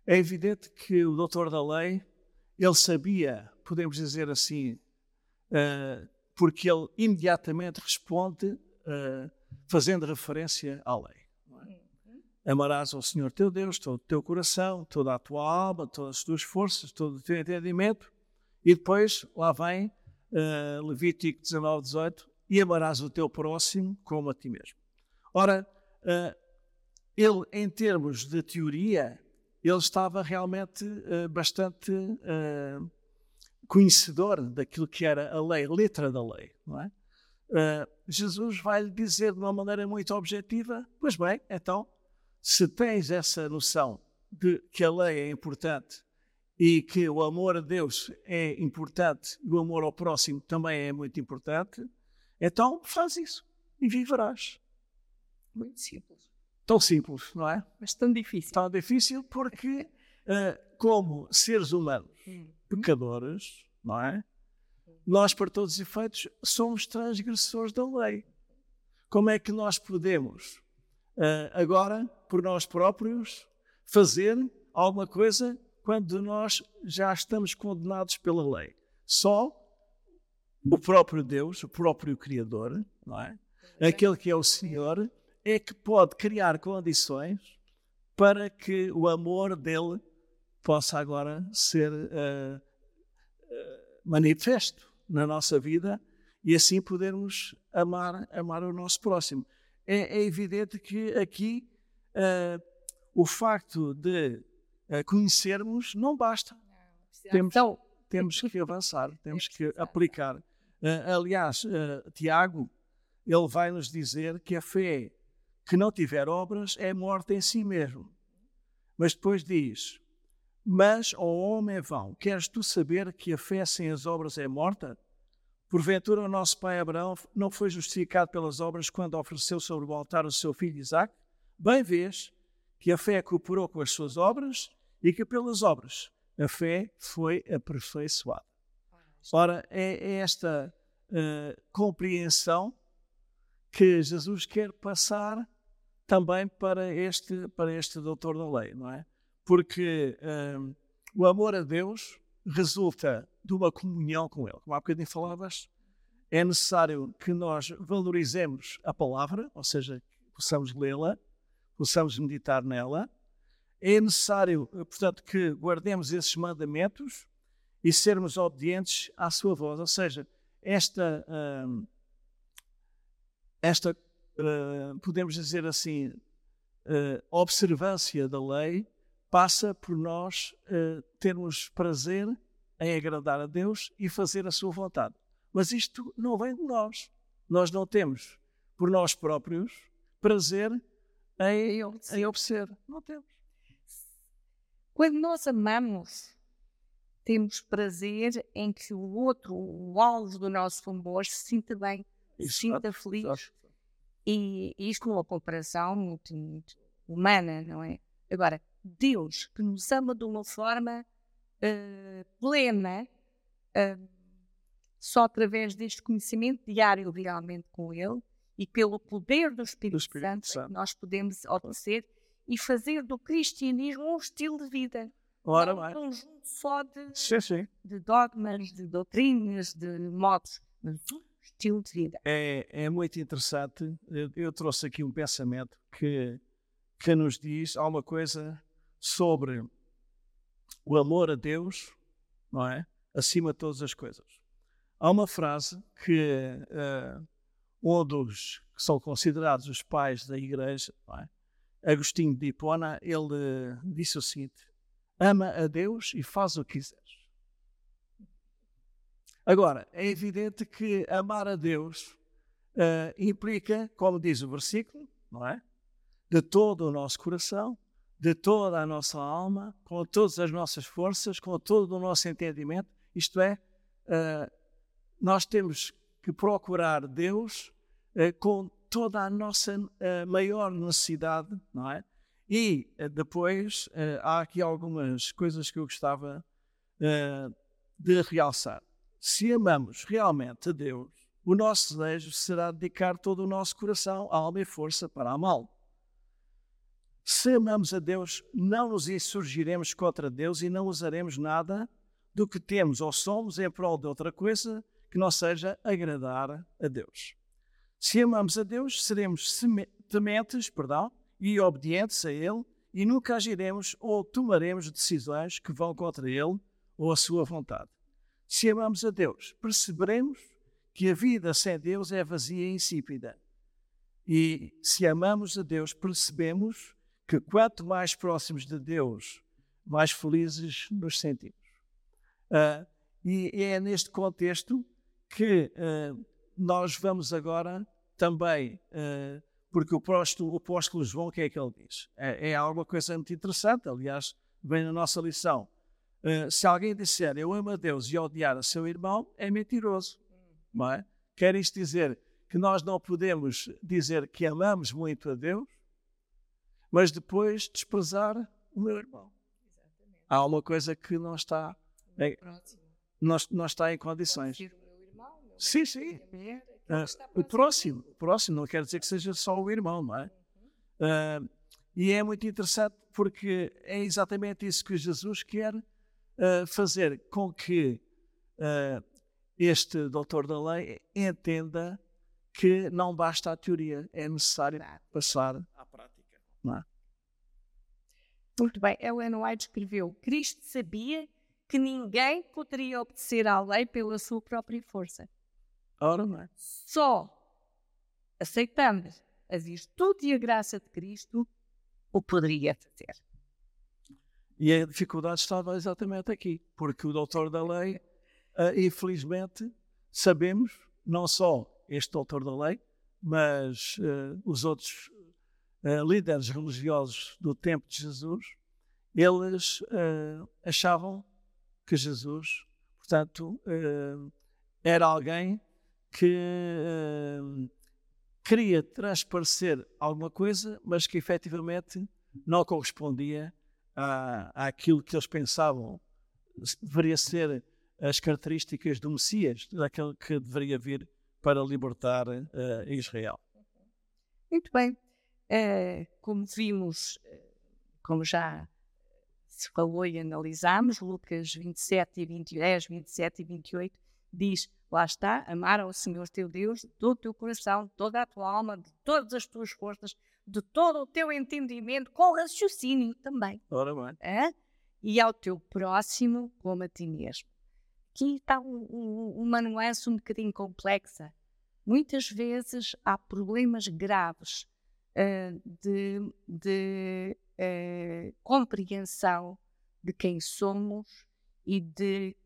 É 0.06 0.16
evidente 0.16 0.70
que 0.70 1.04
o 1.04 1.14
doutor 1.14 1.50
da 1.50 1.62
lei, 1.62 2.02
ele 2.58 2.74
sabia, 2.74 3.52
podemos 3.64 3.96
dizer 3.96 4.30
assim, 4.30 4.78
uh, 5.50 6.08
porque 6.34 6.70
ele 6.70 6.88
imediatamente 6.96 7.80
responde 7.80 8.46
uh, 8.46 9.30
fazendo 9.68 10.06
referência 10.06 10.80
à 10.86 10.96
lei. 10.96 11.23
Amarás 12.46 12.92
ao 12.92 13.00
Senhor 13.00 13.32
teu 13.32 13.50
Deus 13.50 13.78
todo 13.78 13.94
o 13.94 13.98
teu 13.98 14.22
coração, 14.22 14.84
toda 14.84 15.14
a 15.14 15.18
tua 15.18 15.42
alma, 15.42 15.86
todas 15.86 16.18
as 16.18 16.24
tuas 16.24 16.42
forças, 16.42 16.92
todo 16.92 17.16
o 17.16 17.22
teu 17.22 17.38
entendimento. 17.38 18.12
E 18.62 18.74
depois 18.74 19.26
lá 19.34 19.50
vem 19.50 19.86
uh, 20.30 20.86
Levítico 20.86 21.40
19, 21.40 21.82
18: 21.82 22.30
e 22.50 22.60
amarás 22.60 23.00
o 23.00 23.08
teu 23.08 23.30
próximo 23.30 23.96
como 24.04 24.28
a 24.28 24.34
ti 24.34 24.50
mesmo. 24.50 24.76
Ora, 25.32 25.66
uh, 26.02 26.36
ele, 27.16 27.44
em 27.50 27.68
termos 27.68 28.26
de 28.26 28.42
teoria, 28.42 29.18
ele 29.62 29.78
estava 29.78 30.22
realmente 30.22 30.84
uh, 30.84 31.28
bastante 31.30 31.92
conhecedor 33.66 34.42
daquilo 34.42 34.86
que 34.86 35.06
era 35.06 35.32
a 35.32 35.40
lei, 35.40 35.66
letra 35.66 36.12
da 36.12 36.22
lei, 36.22 36.52
não 36.66 36.78
é? 36.78 36.90
Jesus 38.06 38.60
vai 38.60 38.82
lhe 38.82 38.90
dizer 38.90 39.32
de 39.32 39.38
uma 39.38 39.52
maneira 39.52 39.86
muito 39.86 40.12
objetiva: 40.14 40.86
Pois 41.00 41.16
bem, 41.16 41.40
então 41.48 41.86
se 42.44 42.68
tens 42.68 43.10
essa 43.10 43.48
noção 43.48 43.98
de 44.30 44.58
que 44.70 44.84
a 44.84 44.90
lei 44.90 45.20
é 45.20 45.30
importante 45.30 46.04
e 46.58 46.82
que 46.82 47.08
o 47.08 47.22
amor 47.22 47.56
a 47.56 47.62
Deus 47.62 48.12
é 48.26 48.52
importante 48.60 49.38
e 49.42 49.50
o 49.50 49.58
amor 49.58 49.82
ao 49.82 49.90
próximo 49.90 50.42
também 50.42 50.82
é 50.82 50.92
muito 50.92 51.18
importante, 51.18 51.82
então 52.38 52.82
faz 52.84 53.16
isso 53.16 53.46
e 53.80 53.88
viverás. 53.88 54.60
Muito 55.54 55.80
simples. 55.80 56.30
Tão 56.66 56.78
simples, 56.78 57.32
não 57.34 57.48
é? 57.48 57.64
Mas 57.80 57.94
tão 57.94 58.12
difícil. 58.12 58.52
Tão 58.52 58.68
difícil 58.68 59.24
porque, 59.24 59.88
uh, 60.26 60.76
como 60.76 61.26
seres 61.32 61.72
humanos 61.72 62.10
hum. 62.28 62.46
pecadores, 62.68 63.64
não 63.82 63.98
é? 63.98 64.22
nós, 65.06 65.32
para 65.32 65.50
todos 65.50 65.74
os 65.74 65.80
efeitos, 65.80 66.28
somos 66.44 66.86
transgressores 66.86 67.72
da 67.72 67.86
lei. 67.86 68.22
Como 69.08 69.30
é 69.30 69.38
que 69.38 69.50
nós 69.50 69.78
podemos, 69.78 70.60
agora, 71.52 72.08
por 72.28 72.42
nós 72.42 72.66
próprios, 72.66 73.46
fazer 73.86 74.36
alguma 74.72 75.06
coisa 75.06 75.58
quando 75.82 76.20
nós 76.20 76.62
já 76.84 77.12
estamos 77.12 77.54
condenados 77.54 78.16
pela 78.16 78.58
lei? 78.58 78.74
Só 79.06 79.52
o 80.64 80.78
próprio 80.78 81.22
Deus, 81.22 81.62
o 81.62 81.68
próprio 81.68 82.16
Criador, 82.16 82.84
não 83.06 83.20
é? 83.20 83.38
Aquele 83.80 84.16
que 84.16 84.30
é 84.30 84.34
o 84.34 84.42
Senhor, 84.42 85.10
é 85.44 85.58
que 85.58 85.74
pode 85.74 86.16
criar 86.16 86.58
condições 86.58 87.38
para 88.16 88.48
que 88.48 88.90
o 88.92 89.08
amor 89.08 89.54
dele 89.56 90.00
possa 90.62 90.98
agora 90.98 91.46
ser 91.52 91.92
uh, 91.92 92.56
uh, 92.56 93.82
manifesto 94.04 94.90
na 95.08 95.26
nossa 95.26 95.60
vida 95.60 96.00
e 96.42 96.54
assim 96.54 96.80
podermos 96.80 97.54
amar, 97.72 98.26
amar 98.32 98.62
o 98.62 98.72
nosso 98.72 99.00
próximo. 99.00 99.44
É, 99.86 100.18
é 100.18 100.22
evidente 100.24 100.78
que 100.78 101.12
aqui 101.14 101.68
uh, 102.14 102.62
o 103.14 103.26
facto 103.26 103.94
de 103.94 104.42
uh, 104.88 105.04
conhecermos 105.06 105.94
não 105.94 106.16
basta. 106.16 106.56
Temos, 107.30 107.54
então, 107.54 107.78
temos 108.08 108.40
que 108.40 108.58
avançar, 108.58 109.10
temos 109.22 109.48
que 109.48 109.72
aplicar. 109.76 110.36
Uh, 110.36 111.14
aliás, 111.14 111.64
Tiago, 112.14 112.70
ele 113.26 113.48
vai 113.48 113.70
nos 113.70 113.90
dizer 113.90 114.40
que 114.40 114.56
a 114.56 114.60
fé 114.60 115.10
que 115.66 115.76
não 115.76 115.90
tiver 115.90 116.28
obras 116.28 116.76
é 116.78 116.92
morta 116.92 117.34
em 117.34 117.40
si 117.40 117.64
mesmo. 117.64 118.10
Mas 118.96 119.14
depois 119.14 119.42
diz: 119.42 120.00
Mas 120.64 121.14
ao 121.14 121.26
homem 121.26 121.76
é 121.76 121.80
vão, 121.80 122.14
queres 122.14 122.48
tu 122.48 122.62
saber 122.62 123.12
que 123.12 123.32
a 123.32 123.38
fé 123.38 123.64
sem 123.64 123.90
as 123.90 124.06
obras 124.06 124.38
é 124.38 124.46
morta? 124.46 124.98
Porventura, 125.68 126.22
o 126.22 126.28
nosso 126.28 126.58
pai 126.58 126.78
Abraão 126.78 127.14
não 127.34 127.50
foi 127.50 127.68
justificado 127.68 128.30
pelas 128.30 128.60
obras 128.60 128.90
quando 128.90 129.18
ofereceu 129.18 129.58
sobre 129.58 129.88
o 129.88 129.94
altar 129.94 130.24
o 130.24 130.30
seu 130.30 130.52
filho 130.52 130.78
Isaac? 130.78 131.12
Bem 131.58 131.82
vês 131.82 132.32
que 132.78 132.92
a 132.92 132.98
fé 132.98 133.22
cooperou 133.22 133.68
com 133.68 133.80
as 133.80 133.90
suas 133.90 134.16
obras 134.16 134.70
e 135.02 135.12
que 135.12 135.24
pelas 135.24 135.62
obras 135.62 136.10
a 136.38 136.48
fé 136.48 136.90
foi 136.98 137.44
aperfeiçoada. 137.52 138.44
Ora, 139.32 139.66
é, 139.70 139.94
é 139.94 140.12
esta 140.16 140.72
uh, 141.10 141.62
compreensão 141.72 142.74
que 143.72 144.02
Jesus 144.02 144.46
quer 144.46 144.72
passar 144.72 145.48
também 146.06 146.46
para 146.46 146.92
este, 146.94 147.48
para 147.48 147.72
este 147.72 148.00
doutor 148.00 148.36
da 148.36 148.60
lei, 148.60 148.74
não 148.74 148.90
é? 148.90 149.04
Porque 149.44 150.18
uh, 150.20 150.76
o 151.14 151.26
amor 151.26 151.54
a 151.54 151.62
Deus 151.62 152.20
resulta 152.46 153.28
de 153.44 153.52
uma 153.52 153.70
comunhão 153.70 154.28
com 154.28 154.48
Ele. 154.48 154.58
Como 154.64 154.74
há 154.74 154.78
bocadinho 154.78 155.06
falavas, 155.06 155.68
é 156.30 156.42
necessário 156.42 157.14
que 157.20 157.32
nós 157.32 157.68
valorizemos 157.78 158.78
a 158.82 158.92
palavra, 158.94 159.50
ou 159.54 159.62
seja, 159.62 160.02
possamos 160.34 160.74
lê-la, 160.74 161.18
possamos 161.76 162.18
meditar 162.18 162.62
nela. 162.64 163.08
É 163.80 164.00
necessário, 164.00 164.66
portanto, 164.66 165.22
que 165.22 165.50
guardemos 165.50 166.12
esses 166.12 166.34
mandamentos 166.34 167.26
e 167.84 167.92
sermos 167.92 168.38
obedientes 168.38 169.12
à 169.16 169.30
sua 169.30 169.54
voz. 169.54 169.78
Ou 169.78 169.86
seja, 169.86 170.26
esta, 170.62 171.24
uh, 171.28 171.86
esta 173.60 173.90
uh, 173.92 174.98
podemos 175.00 175.34
dizer 175.34 175.66
assim, 175.66 176.08
uh, 176.08 177.22
observância 177.30 178.26
da 178.26 178.42
lei 178.42 178.86
passa 179.30 179.74
por 179.74 179.96
nós 179.96 180.54
termos 181.18 181.68
prazer 181.70 182.28
em 182.80 182.96
agradar 182.96 183.40
a 183.40 183.46
Deus 183.46 183.92
e 183.98 184.08
fazer 184.08 184.46
a 184.46 184.50
sua 184.50 184.70
vontade. 184.70 185.14
Mas 185.52 185.70
isto 185.70 186.12
não 186.16 186.36
vem 186.36 186.54
de 186.54 186.62
nós. 186.62 187.10
Nós 187.48 187.70
não 187.70 187.86
temos, 187.86 188.38
por 188.76 188.90
nós 188.90 189.14
próprios, 189.14 189.72
prazer 190.20 190.70
em, 191.38 191.80
em 192.12 192.24
obedecer. 192.26 192.68
Não 192.88 193.00
temos. 193.00 193.26
Quando 194.92 195.18
nós 195.18 195.46
amamos, 195.46 196.34
temos 197.24 197.60
prazer 197.60 198.44
em 198.54 198.72
que 198.72 198.94
o 198.94 199.00
outro, 199.00 199.54
o 199.54 200.00
alvo 200.00 200.38
do 200.38 200.48
nosso 200.48 200.88
amor, 200.88 201.24
se 201.26 201.46
sinta 201.46 201.74
bem, 201.74 202.04
se 202.38 202.48
sinta 202.50 202.92
feliz. 202.92 203.24
Exato. 203.24 203.52
E 204.26 204.74
isto 204.78 205.08
numa 205.08 205.24
comparação 205.24 205.94
muito, 205.94 206.34
muito 206.34 206.76
humana, 207.06 207.62
não 207.62 207.82
é? 207.82 207.98
Agora, 208.30 208.60
Deus 208.82 209.46
que 209.54 209.62
nos 209.62 209.90
ama 209.92 210.14
de 210.14 210.24
uma 210.24 210.44
forma 210.44 211.04
uh, 211.64 212.24
plena, 212.38 213.08
uh, 213.76 214.08
só 214.98 215.24
através 215.24 215.74
deste 215.74 216.02
conhecimento 216.02 216.64
diário 216.66 217.10
realmente 217.10 217.66
com 217.70 217.92
Ele 217.92 218.22
e 218.56 218.66
pelo 218.66 218.98
poder 218.98 219.54
do 219.54 219.62
Espírito, 219.62 219.96
do 219.96 220.00
Espírito 220.00 220.26
Santo, 220.26 220.46
Santo. 220.46 220.72
nós 220.72 220.94
podemos 220.94 221.44
obedecer 221.46 222.06
e 222.46 222.58
fazer 222.58 223.02
do 223.02 223.18
cristianismo 223.18 224.14
um 224.14 224.16
estilo 224.16 224.58
de 224.58 224.68
vida. 224.68 225.10
Ora, 225.44 225.74
não 225.74 225.82
um 225.82 225.92
conjunto 225.92 226.40
só 226.44 226.82
de, 226.82 227.10
sim, 227.12 227.40
sim. 227.40 227.68
de 227.84 227.98
dogmas, 228.00 228.72
de 228.72 228.86
doutrinas, 228.86 229.74
de 229.74 229.98
modos, 229.98 230.60
mas 230.82 231.00
um 231.12 231.20
estilo 231.42 231.82
de 231.82 231.92
vida. 231.92 232.18
É, 232.24 232.66
é 232.70 232.88
muito 232.88 233.20
interessante. 233.20 233.94
Eu, 234.08 234.30
eu 234.34 234.52
trouxe 234.52 234.86
aqui 234.86 235.04
um 235.04 235.12
pensamento 235.12 235.76
que, 235.92 236.40
que 236.98 237.14
nos 237.14 237.38
diz 237.38 237.76
alguma 237.76 238.02
coisa 238.02 238.62
sobre 238.98 239.62
o 240.84 240.96
amor 240.96 241.30
a 241.30 241.34
Deus, 241.34 241.92
não 242.52 242.66
é? 242.66 242.86
Acima 243.14 243.52
de 243.52 243.58
todas 243.58 243.82
as 243.82 243.94
coisas. 243.94 244.26
Há 244.98 245.10
uma 245.10 245.26
frase 245.26 245.82
que 246.04 246.58
uh, 246.70 247.26
um 247.82 248.04
dos 248.04 248.62
que 248.74 248.82
são 248.82 248.98
considerados 248.98 249.68
os 249.68 249.82
pais 249.82 250.26
da 250.26 250.36
igreja, 250.36 250.92
é? 251.20 251.92
Agostinho 251.92 252.34
de 252.34 252.46
Hipona, 252.46 252.98
ele 253.02 253.76
disse 253.84 254.16
o 254.16 254.22
seguinte: 254.22 254.66
ama 255.20 255.50
a 255.50 255.66
Deus 255.66 256.12
e 256.14 256.22
faz 256.22 256.56
o 256.56 256.64
que 256.64 256.74
quiseres. 256.78 257.04
Agora, 259.44 259.86
é 259.92 260.06
evidente 260.06 260.64
que 260.64 261.06
amar 261.10 261.46
a 261.46 261.54
Deus 261.54 262.16
uh, 262.74 263.12
implica, 263.18 263.90
como 263.96 264.18
diz 264.18 264.40
o 264.40 264.48
versículo, 264.48 265.06
não 265.30 265.46
é? 265.46 265.60
De 266.30 266.40
todo 266.40 266.88
o 266.88 266.90
nosso 266.90 267.18
coração, 267.18 267.76
de 268.18 268.34
toda 268.34 268.80
a 268.80 268.86
nossa 268.86 269.18
alma, 269.20 269.74
com 269.84 270.04
todas 270.04 270.38
as 270.38 270.50
nossas 270.50 270.86
forças, 270.86 271.38
com 271.38 271.58
todo 271.58 271.96
o 271.96 272.00
nosso 272.00 272.28
entendimento. 272.28 272.88
Isto 273.14 273.40
é, 273.40 273.58
uh, 274.06 274.50
nós 275.20 275.44
temos 275.44 275.92
que 276.22 276.32
procurar 276.32 277.06
Deus 277.06 277.72
uh, 278.16 278.32
com 278.38 278.70
toda 278.88 279.20
a 279.20 279.30
nossa 279.30 279.78
uh, 279.78 280.26
maior 280.26 280.70
necessidade, 280.70 281.54
não 281.72 281.90
é? 281.90 282.02
E 282.48 282.86
depois 283.12 283.88
há 284.22 284.40
aqui 284.40 284.60
algumas 284.60 285.32
coisas 285.32 285.70
que 285.70 285.78
eu 285.78 285.84
gostava 285.84 286.44
de 287.98 288.20
realçar. 288.20 288.82
Se 289.18 289.50
amamos 289.50 290.04
realmente 290.04 290.68
a 290.68 290.72
Deus, 290.72 291.10
o 291.42 291.54
nosso 291.54 291.96
desejo 291.96 292.30
será 292.32 292.70
dedicar 292.70 293.16
todo 293.16 293.44
o 293.44 293.46
nosso 293.46 293.74
coração, 293.76 294.28
alma 294.30 294.60
e 294.60 294.64
força 294.66 295.08
para 295.08 295.32
amá-lo. 295.32 295.66
Se 297.24 297.54
amamos 297.54 297.94
a 297.94 297.98
Deus, 297.98 298.44
não 298.52 298.90
nos 298.90 299.08
insurgiremos 299.08 299.94
contra 299.94 300.28
Deus 300.30 300.60
e 300.60 300.68
não 300.68 300.86
usaremos 300.86 301.38
nada 301.38 301.88
do 302.34 302.46
que 302.46 302.60
temos 302.60 303.00
ou 303.00 303.12
somos 303.12 303.58
em 303.58 303.70
prol 303.70 303.96
de 303.96 304.06
outra 304.06 304.30
coisa 304.30 304.84
que 305.10 305.16
não 305.16 305.30
seja 305.30 305.78
agradar 305.82 306.66
a 306.78 306.88
Deus. 306.88 307.34
Se 307.98 308.20
amamos 308.20 308.58
a 308.58 308.62
Deus, 308.62 309.02
seremos 309.04 309.58
tementes 310.08 310.68
perdão, 310.68 311.10
e 311.40 311.58
obedientes 311.58 312.24
a 312.24 312.32
Ele 312.32 312.64
e 312.92 313.04
nunca 313.04 313.36
agiremos 313.36 313.96
ou 313.98 314.22
tomaremos 314.22 314.90
decisões 314.90 315.58
que 315.58 315.72
vão 315.72 315.94
contra 315.94 316.28
Ele 316.28 316.60
ou 316.96 317.10
a 317.10 317.16
sua 317.16 317.44
vontade. 317.44 317.90
Se 318.46 318.68
amamos 318.68 319.04
a 319.04 319.10
Deus, 319.10 319.54
perceberemos 319.60 320.38
que 320.92 321.08
a 321.08 321.14
vida 321.14 321.52
sem 321.54 321.78
Deus 321.78 322.12
é 322.12 322.22
vazia 322.22 322.68
e 322.68 322.74
insípida. 322.74 323.38
E 324.26 324.72
se 324.82 325.06
amamos 325.06 325.58
a 325.58 325.62
Deus, 325.62 325.92
percebemos 325.92 326.94
que 327.40 327.40
quanto 327.40 327.84
mais 327.84 328.14
próximos 328.14 328.64
de 328.64 328.78
Deus, 328.78 329.42
mais 329.84 330.12
felizes 330.12 330.86
nos 330.90 331.18
sentimos. 331.18 331.58
Uh, 332.50 332.86
e 333.24 333.50
é 333.62 333.80
neste 333.80 334.10
contexto 334.10 334.84
que 335.28 335.72
uh, 335.74 336.24
nós 336.56 336.96
vamos 336.96 337.32
agora 337.32 337.86
também, 338.16 338.78
uh, 338.92 339.42
porque 339.72 339.94
o 339.94 339.98
apóstolo, 339.98 340.52
o 340.52 340.56
apóstolo 340.56 341.04
João, 341.04 341.26
o 341.26 341.32
que 341.32 341.40
é 341.40 341.50
que 341.50 341.58
ele 341.58 341.72
diz? 341.76 342.08
É, 342.16 342.50
é 342.50 342.54
alguma 342.54 342.84
coisa 342.84 343.14
muito 343.16 343.32
interessante, 343.32 343.88
aliás, 343.88 344.36
vem 344.62 344.84
na 344.84 344.92
nossa 344.92 345.20
lição. 345.20 345.68
se 346.50 346.66
alguém 346.66 346.94
disser 346.94 347.36
eu 347.36 347.52
amo 347.52 347.70
a 347.70 347.76
Deus 347.76 348.06
e 348.06 348.16
odiar 348.16 348.56
a 348.56 348.62
seu 348.62 348.86
irmão, 348.86 349.28
é 349.36 349.50
mentiroso. 349.50 350.18
Não 350.72 350.92
é? 350.92 351.04
Quer 351.34 351.56
isto 351.56 351.74
dizer 351.74 352.16
que 352.48 352.56
nós 352.56 352.84
não 352.84 353.00
podemos 353.00 353.68
dizer 353.82 354.28
que 354.28 354.46
amamos 354.46 354.92
muito 354.92 355.28
a 355.30 355.34
Deus 355.34 355.66
mas 356.94 357.10
depois 357.10 357.68
desprezar 357.68 358.36
o 358.72 358.80
meu 358.80 358.96
irmão. 358.96 359.28
Exatamente. 359.66 360.20
Há 360.28 360.46
uma 360.46 360.62
coisa 360.62 360.94
que 360.94 361.18
não 361.18 361.34
está, 361.34 361.76
é, 362.16 362.38
não, 363.20 363.36
não 363.50 363.66
está 363.66 363.92
em 363.92 363.98
condições. 363.98 364.56
Sim, 365.58 365.84
sim. 365.84 366.20
Uh, 366.88 367.40
o 367.40 367.42
próximo, 367.42 368.04
o 368.06 368.14
próximo, 368.14 368.58
não 368.58 368.64
quer 368.64 368.84
dizer 368.84 369.00
que 369.00 369.06
seja 369.08 369.34
só 369.34 369.60
o 369.60 369.68
irmão, 369.72 370.04
não 370.04 370.16
é? 370.16 370.30
Uh, 371.00 371.50
e 371.96 372.12
é 372.12 372.22
muito 372.22 372.46
interessante 372.46 372.94
porque 373.12 373.72
é 373.82 373.98
exatamente 373.98 374.64
isso 374.64 374.84
que 374.84 374.96
Jesus 374.96 375.42
quer 375.42 375.74
uh, 375.74 376.64
fazer 376.68 377.20
com 377.28 377.52
que 377.52 378.00
este 379.58 380.08
doutor 380.08 380.46
da 380.46 380.62
lei 380.62 381.00
entenda 381.12 381.98
que 382.52 382.88
não 382.90 383.12
basta 383.12 383.50
a 383.50 383.56
teoria, 383.56 384.08
é 384.12 384.28
necessário 384.28 384.80
passar 385.10 385.56
à 385.74 385.84
prática. 385.84 386.23
É? 386.72 386.84
Muito 388.60 388.80
bem, 388.80 388.96
Ellen 389.00 389.34
White 389.34 389.66
escreveu: 389.66 390.16
Cristo 390.22 390.60
sabia 390.62 391.28
que 391.68 391.78
ninguém 391.78 392.42
poderia 392.42 393.00
obedecer 393.00 393.46
à 393.46 393.60
lei 393.60 393.84
pela 393.84 394.18
sua 394.18 394.40
própria 394.40 394.82
força. 394.82 395.28
Ora, 396.00 396.24
não 396.26 396.40
é? 396.40 396.48
Só 396.54 397.30
aceitando 398.38 399.08
a 399.48 399.58
virtude 399.58 400.26
e 400.26 400.34
a 400.34 400.38
graça 400.38 400.78
de 400.78 400.88
Cristo 400.88 401.46
o 402.12 402.22
poderia 402.22 402.74
fazer. 402.74 403.16
E 404.58 404.72
a 404.72 404.86
dificuldade 404.86 405.40
estava 405.40 405.76
exatamente 405.76 406.30
aqui, 406.30 406.60
porque 406.76 407.06
o 407.06 407.12
doutor 407.12 407.50
da 407.50 407.62
lei, 407.62 407.96
uh, 408.56 408.78
infelizmente, 408.78 409.68
sabemos, 410.12 410.78
não 411.04 411.26
só 411.26 411.68
este 411.88 412.12
doutor 412.12 412.44
da 412.44 412.56
lei, 412.56 412.80
mas 413.20 413.98
uh, 413.98 414.40
os 414.44 414.64
outros 414.64 415.10
uh, 415.84 416.04
líderes 416.04 416.48
religiosos 416.48 417.36
do 417.40 417.54
tempo 417.54 417.86
de 417.88 418.02
Jesus, 418.02 418.44
eles 419.14 419.80
achavam 420.64 421.24
que 421.86 421.96
Jesus, 421.96 422.64
portanto, 422.98 423.60
era 424.82 425.06
alguém 425.06 425.60
que 426.10 426.36
queria 428.44 428.82
transparecer 428.82 429.86
alguma 430.00 430.28
coisa, 430.28 430.80
mas 430.84 431.06
que 431.06 431.16
efetivamente 431.16 432.04
não 432.44 432.64
correspondia 432.64 433.52
à, 433.94 434.66
àquilo 434.66 435.00
que 435.00 435.14
eles 435.14 435.28
pensavam 435.28 436.00
deveria 436.82 437.16
ser 437.16 437.64
as 438.00 438.20
características 438.20 439.00
do 439.00 439.10
Messias, 439.10 439.66
daquele 439.72 440.14
que 440.14 440.38
deveria 440.38 440.78
vir 440.78 441.08
para 441.40 441.62
libertar 441.62 442.28
uh, 442.28 442.44
Israel. 442.86 443.38
Muito 444.50 444.70
bem. 444.72 444.96
Uh, 445.50 446.06
como 446.20 446.44
vimos, 446.46 447.18
eh, 447.24 447.40
como 448.02 448.24
já 448.24 448.68
se 449.48 449.70
falou 449.70 450.06
e 450.06 450.18
analisámos, 450.18 451.00
Lucas 451.00 451.54
27 451.54 452.22
e 452.22 452.26
20, 452.26 452.54
10, 452.54 452.86
27 452.86 453.42
e 453.42 453.44
28 453.44 453.98
diz 454.32 454.68
Lá 454.94 455.04
está, 455.04 455.44
amar 455.48 455.80
ao 455.80 455.92
Senhor 455.92 456.28
teu 456.28 456.48
Deus 456.48 456.82
de 456.82 456.86
todo 456.86 457.14
o 457.14 457.16
teu 457.16 457.34
coração, 457.34 457.86
de 457.86 457.90
toda 457.96 458.22
a 458.22 458.26
tua 458.26 458.48
alma, 458.48 458.76
de 458.76 458.92
todas 459.02 459.32
as 459.32 459.44
tuas 459.44 459.72
forças, 459.72 460.14
de 460.46 460.62
todo 460.62 461.00
o 461.00 461.06
teu 461.06 461.32
entendimento, 461.32 462.12
com 462.12 462.36
raciocínio 462.36 463.12
também. 463.16 463.60
Ora 463.68 463.92
bem. 463.92 464.16
É? 464.20 464.54
E 465.02 465.20
ao 465.20 465.32
teu 465.32 465.58
próximo 465.58 466.52
como 466.62 466.84
a 466.84 466.88
ti 466.88 467.08
mesmo. 467.08 467.48
Aqui 468.12 468.36
está 468.36 468.60
um, 468.60 468.86
um, 468.88 469.42
uma 469.42 469.60
nuance 469.60 470.08
um 470.08 470.14
bocadinho 470.14 470.52
complexa. 470.52 471.34
Muitas 471.84 472.30
vezes 472.30 472.94
há 473.04 473.18
problemas 473.18 473.88
graves 473.88 474.64
uh, 475.16 475.62
de, 475.82 476.20
de 476.46 477.36
uh, 477.58 478.34
compreensão 478.42 479.58
de 480.02 480.12
quem 480.12 480.40
somos 480.40 481.26
e 481.66 481.80
de 481.80 482.36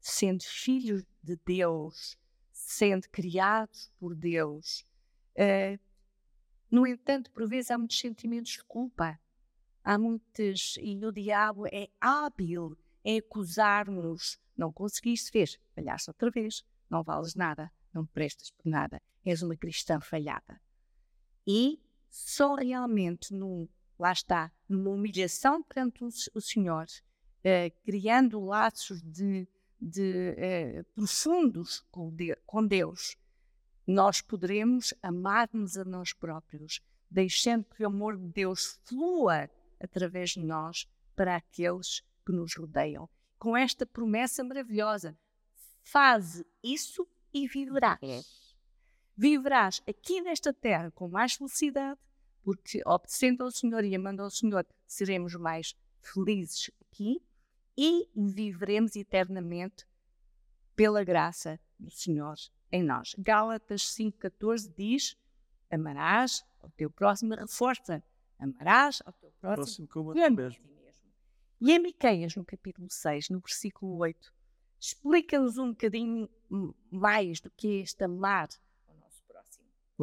sendo 0.00 0.42
filhos 0.42 1.04
de 1.22 1.36
Deus, 1.44 2.18
sendo 2.52 3.08
criados 3.10 3.90
por 3.98 4.14
Deus. 4.14 4.86
Uh, 5.36 5.78
no 6.70 6.86
entanto, 6.86 7.30
por 7.30 7.46
vezes 7.46 7.70
há 7.70 7.76
muitos 7.76 7.98
sentimentos 7.98 8.52
de 8.52 8.64
culpa. 8.64 9.20
Há 9.84 9.98
muitos. 9.98 10.78
E 10.80 10.96
o 11.04 11.12
diabo 11.12 11.66
é 11.66 11.88
hábil 12.00 12.76
em 13.04 13.18
acusar-nos. 13.18 14.40
Não 14.56 14.72
conseguiste, 14.72 15.30
fez. 15.30 15.58
Falhaste 15.74 16.08
outra 16.08 16.30
vez. 16.30 16.64
Não 16.88 17.02
vales 17.02 17.34
nada. 17.34 17.70
Não 17.92 18.06
prestas 18.06 18.50
por 18.50 18.68
nada. 18.68 19.02
És 19.24 19.42
uma 19.42 19.56
cristã 19.56 20.00
falhada. 20.00 20.60
E 21.46 21.81
só 22.12 22.54
realmente. 22.54 23.34
Lá 23.98 24.12
está, 24.12 24.52
numa 24.68 24.90
humilhação 24.90 25.62
perante 25.62 26.04
o 26.34 26.40
Senhor, 26.40 26.84
uh, 26.84 27.82
criando 27.84 28.44
laços 28.44 29.00
de 29.02 29.48
de, 29.82 30.34
eh, 30.38 30.84
profundos 30.94 31.84
com, 31.90 32.14
de, 32.14 32.36
com 32.46 32.64
Deus, 32.64 33.16
nós 33.84 34.20
poderemos 34.20 34.94
amar-nos 35.02 35.76
a 35.76 35.84
nós 35.84 36.12
próprios, 36.12 36.80
deixando 37.10 37.64
que 37.64 37.82
o 37.82 37.88
amor 37.88 38.16
de 38.16 38.28
Deus 38.28 38.78
flua 38.84 39.50
através 39.80 40.30
de 40.30 40.40
nós 40.40 40.86
para 41.16 41.34
aqueles 41.34 42.00
que 42.24 42.30
nos 42.30 42.54
rodeiam. 42.54 43.08
Com 43.38 43.56
esta 43.56 43.84
promessa 43.84 44.44
maravilhosa, 44.44 45.18
faz 45.82 46.44
isso 46.62 47.06
e 47.34 47.48
viverás. 47.48 48.41
Viverás 49.22 49.80
aqui 49.88 50.20
nesta 50.20 50.52
terra 50.52 50.90
com 50.90 51.06
mais 51.06 51.34
felicidade, 51.34 51.96
porque 52.42 52.82
obedecendo 52.84 53.44
ao 53.44 53.52
Senhor 53.52 53.84
e 53.84 53.94
amando 53.94 54.20
ao 54.20 54.28
Senhor, 54.28 54.66
seremos 54.84 55.36
mais 55.36 55.76
felizes 56.02 56.72
aqui 56.80 57.22
e 57.78 58.08
viveremos 58.16 58.96
eternamente 58.96 59.86
pela 60.74 61.04
graça 61.04 61.60
do 61.78 61.88
Senhor 61.88 62.34
em 62.72 62.82
nós. 62.82 63.14
Gálatas 63.16 63.82
5,14 63.96 64.74
diz: 64.76 65.16
Amarás 65.70 66.44
ao 66.60 66.70
teu 66.70 66.90
próximo, 66.90 67.36
reforça, 67.36 68.02
amarás 68.40 69.00
ao 69.06 69.12
teu 69.12 69.30
próximo, 69.40 69.86
próximo 69.86 69.88
como 69.88 70.10
a 70.10 70.14
ti 70.14 70.30
mesmo. 70.34 70.64
E 71.60 71.70
em 71.70 71.78
Miqueias, 71.78 72.34
no 72.34 72.44
capítulo 72.44 72.90
6, 72.90 73.28
no 73.28 73.38
versículo 73.38 73.98
8, 73.98 74.34
explica-nos 74.80 75.58
um 75.58 75.68
bocadinho 75.68 76.28
mais 76.90 77.40
do 77.40 77.52
que 77.52 77.68
é 77.68 77.82
este 77.82 78.02
amar. 78.02 78.48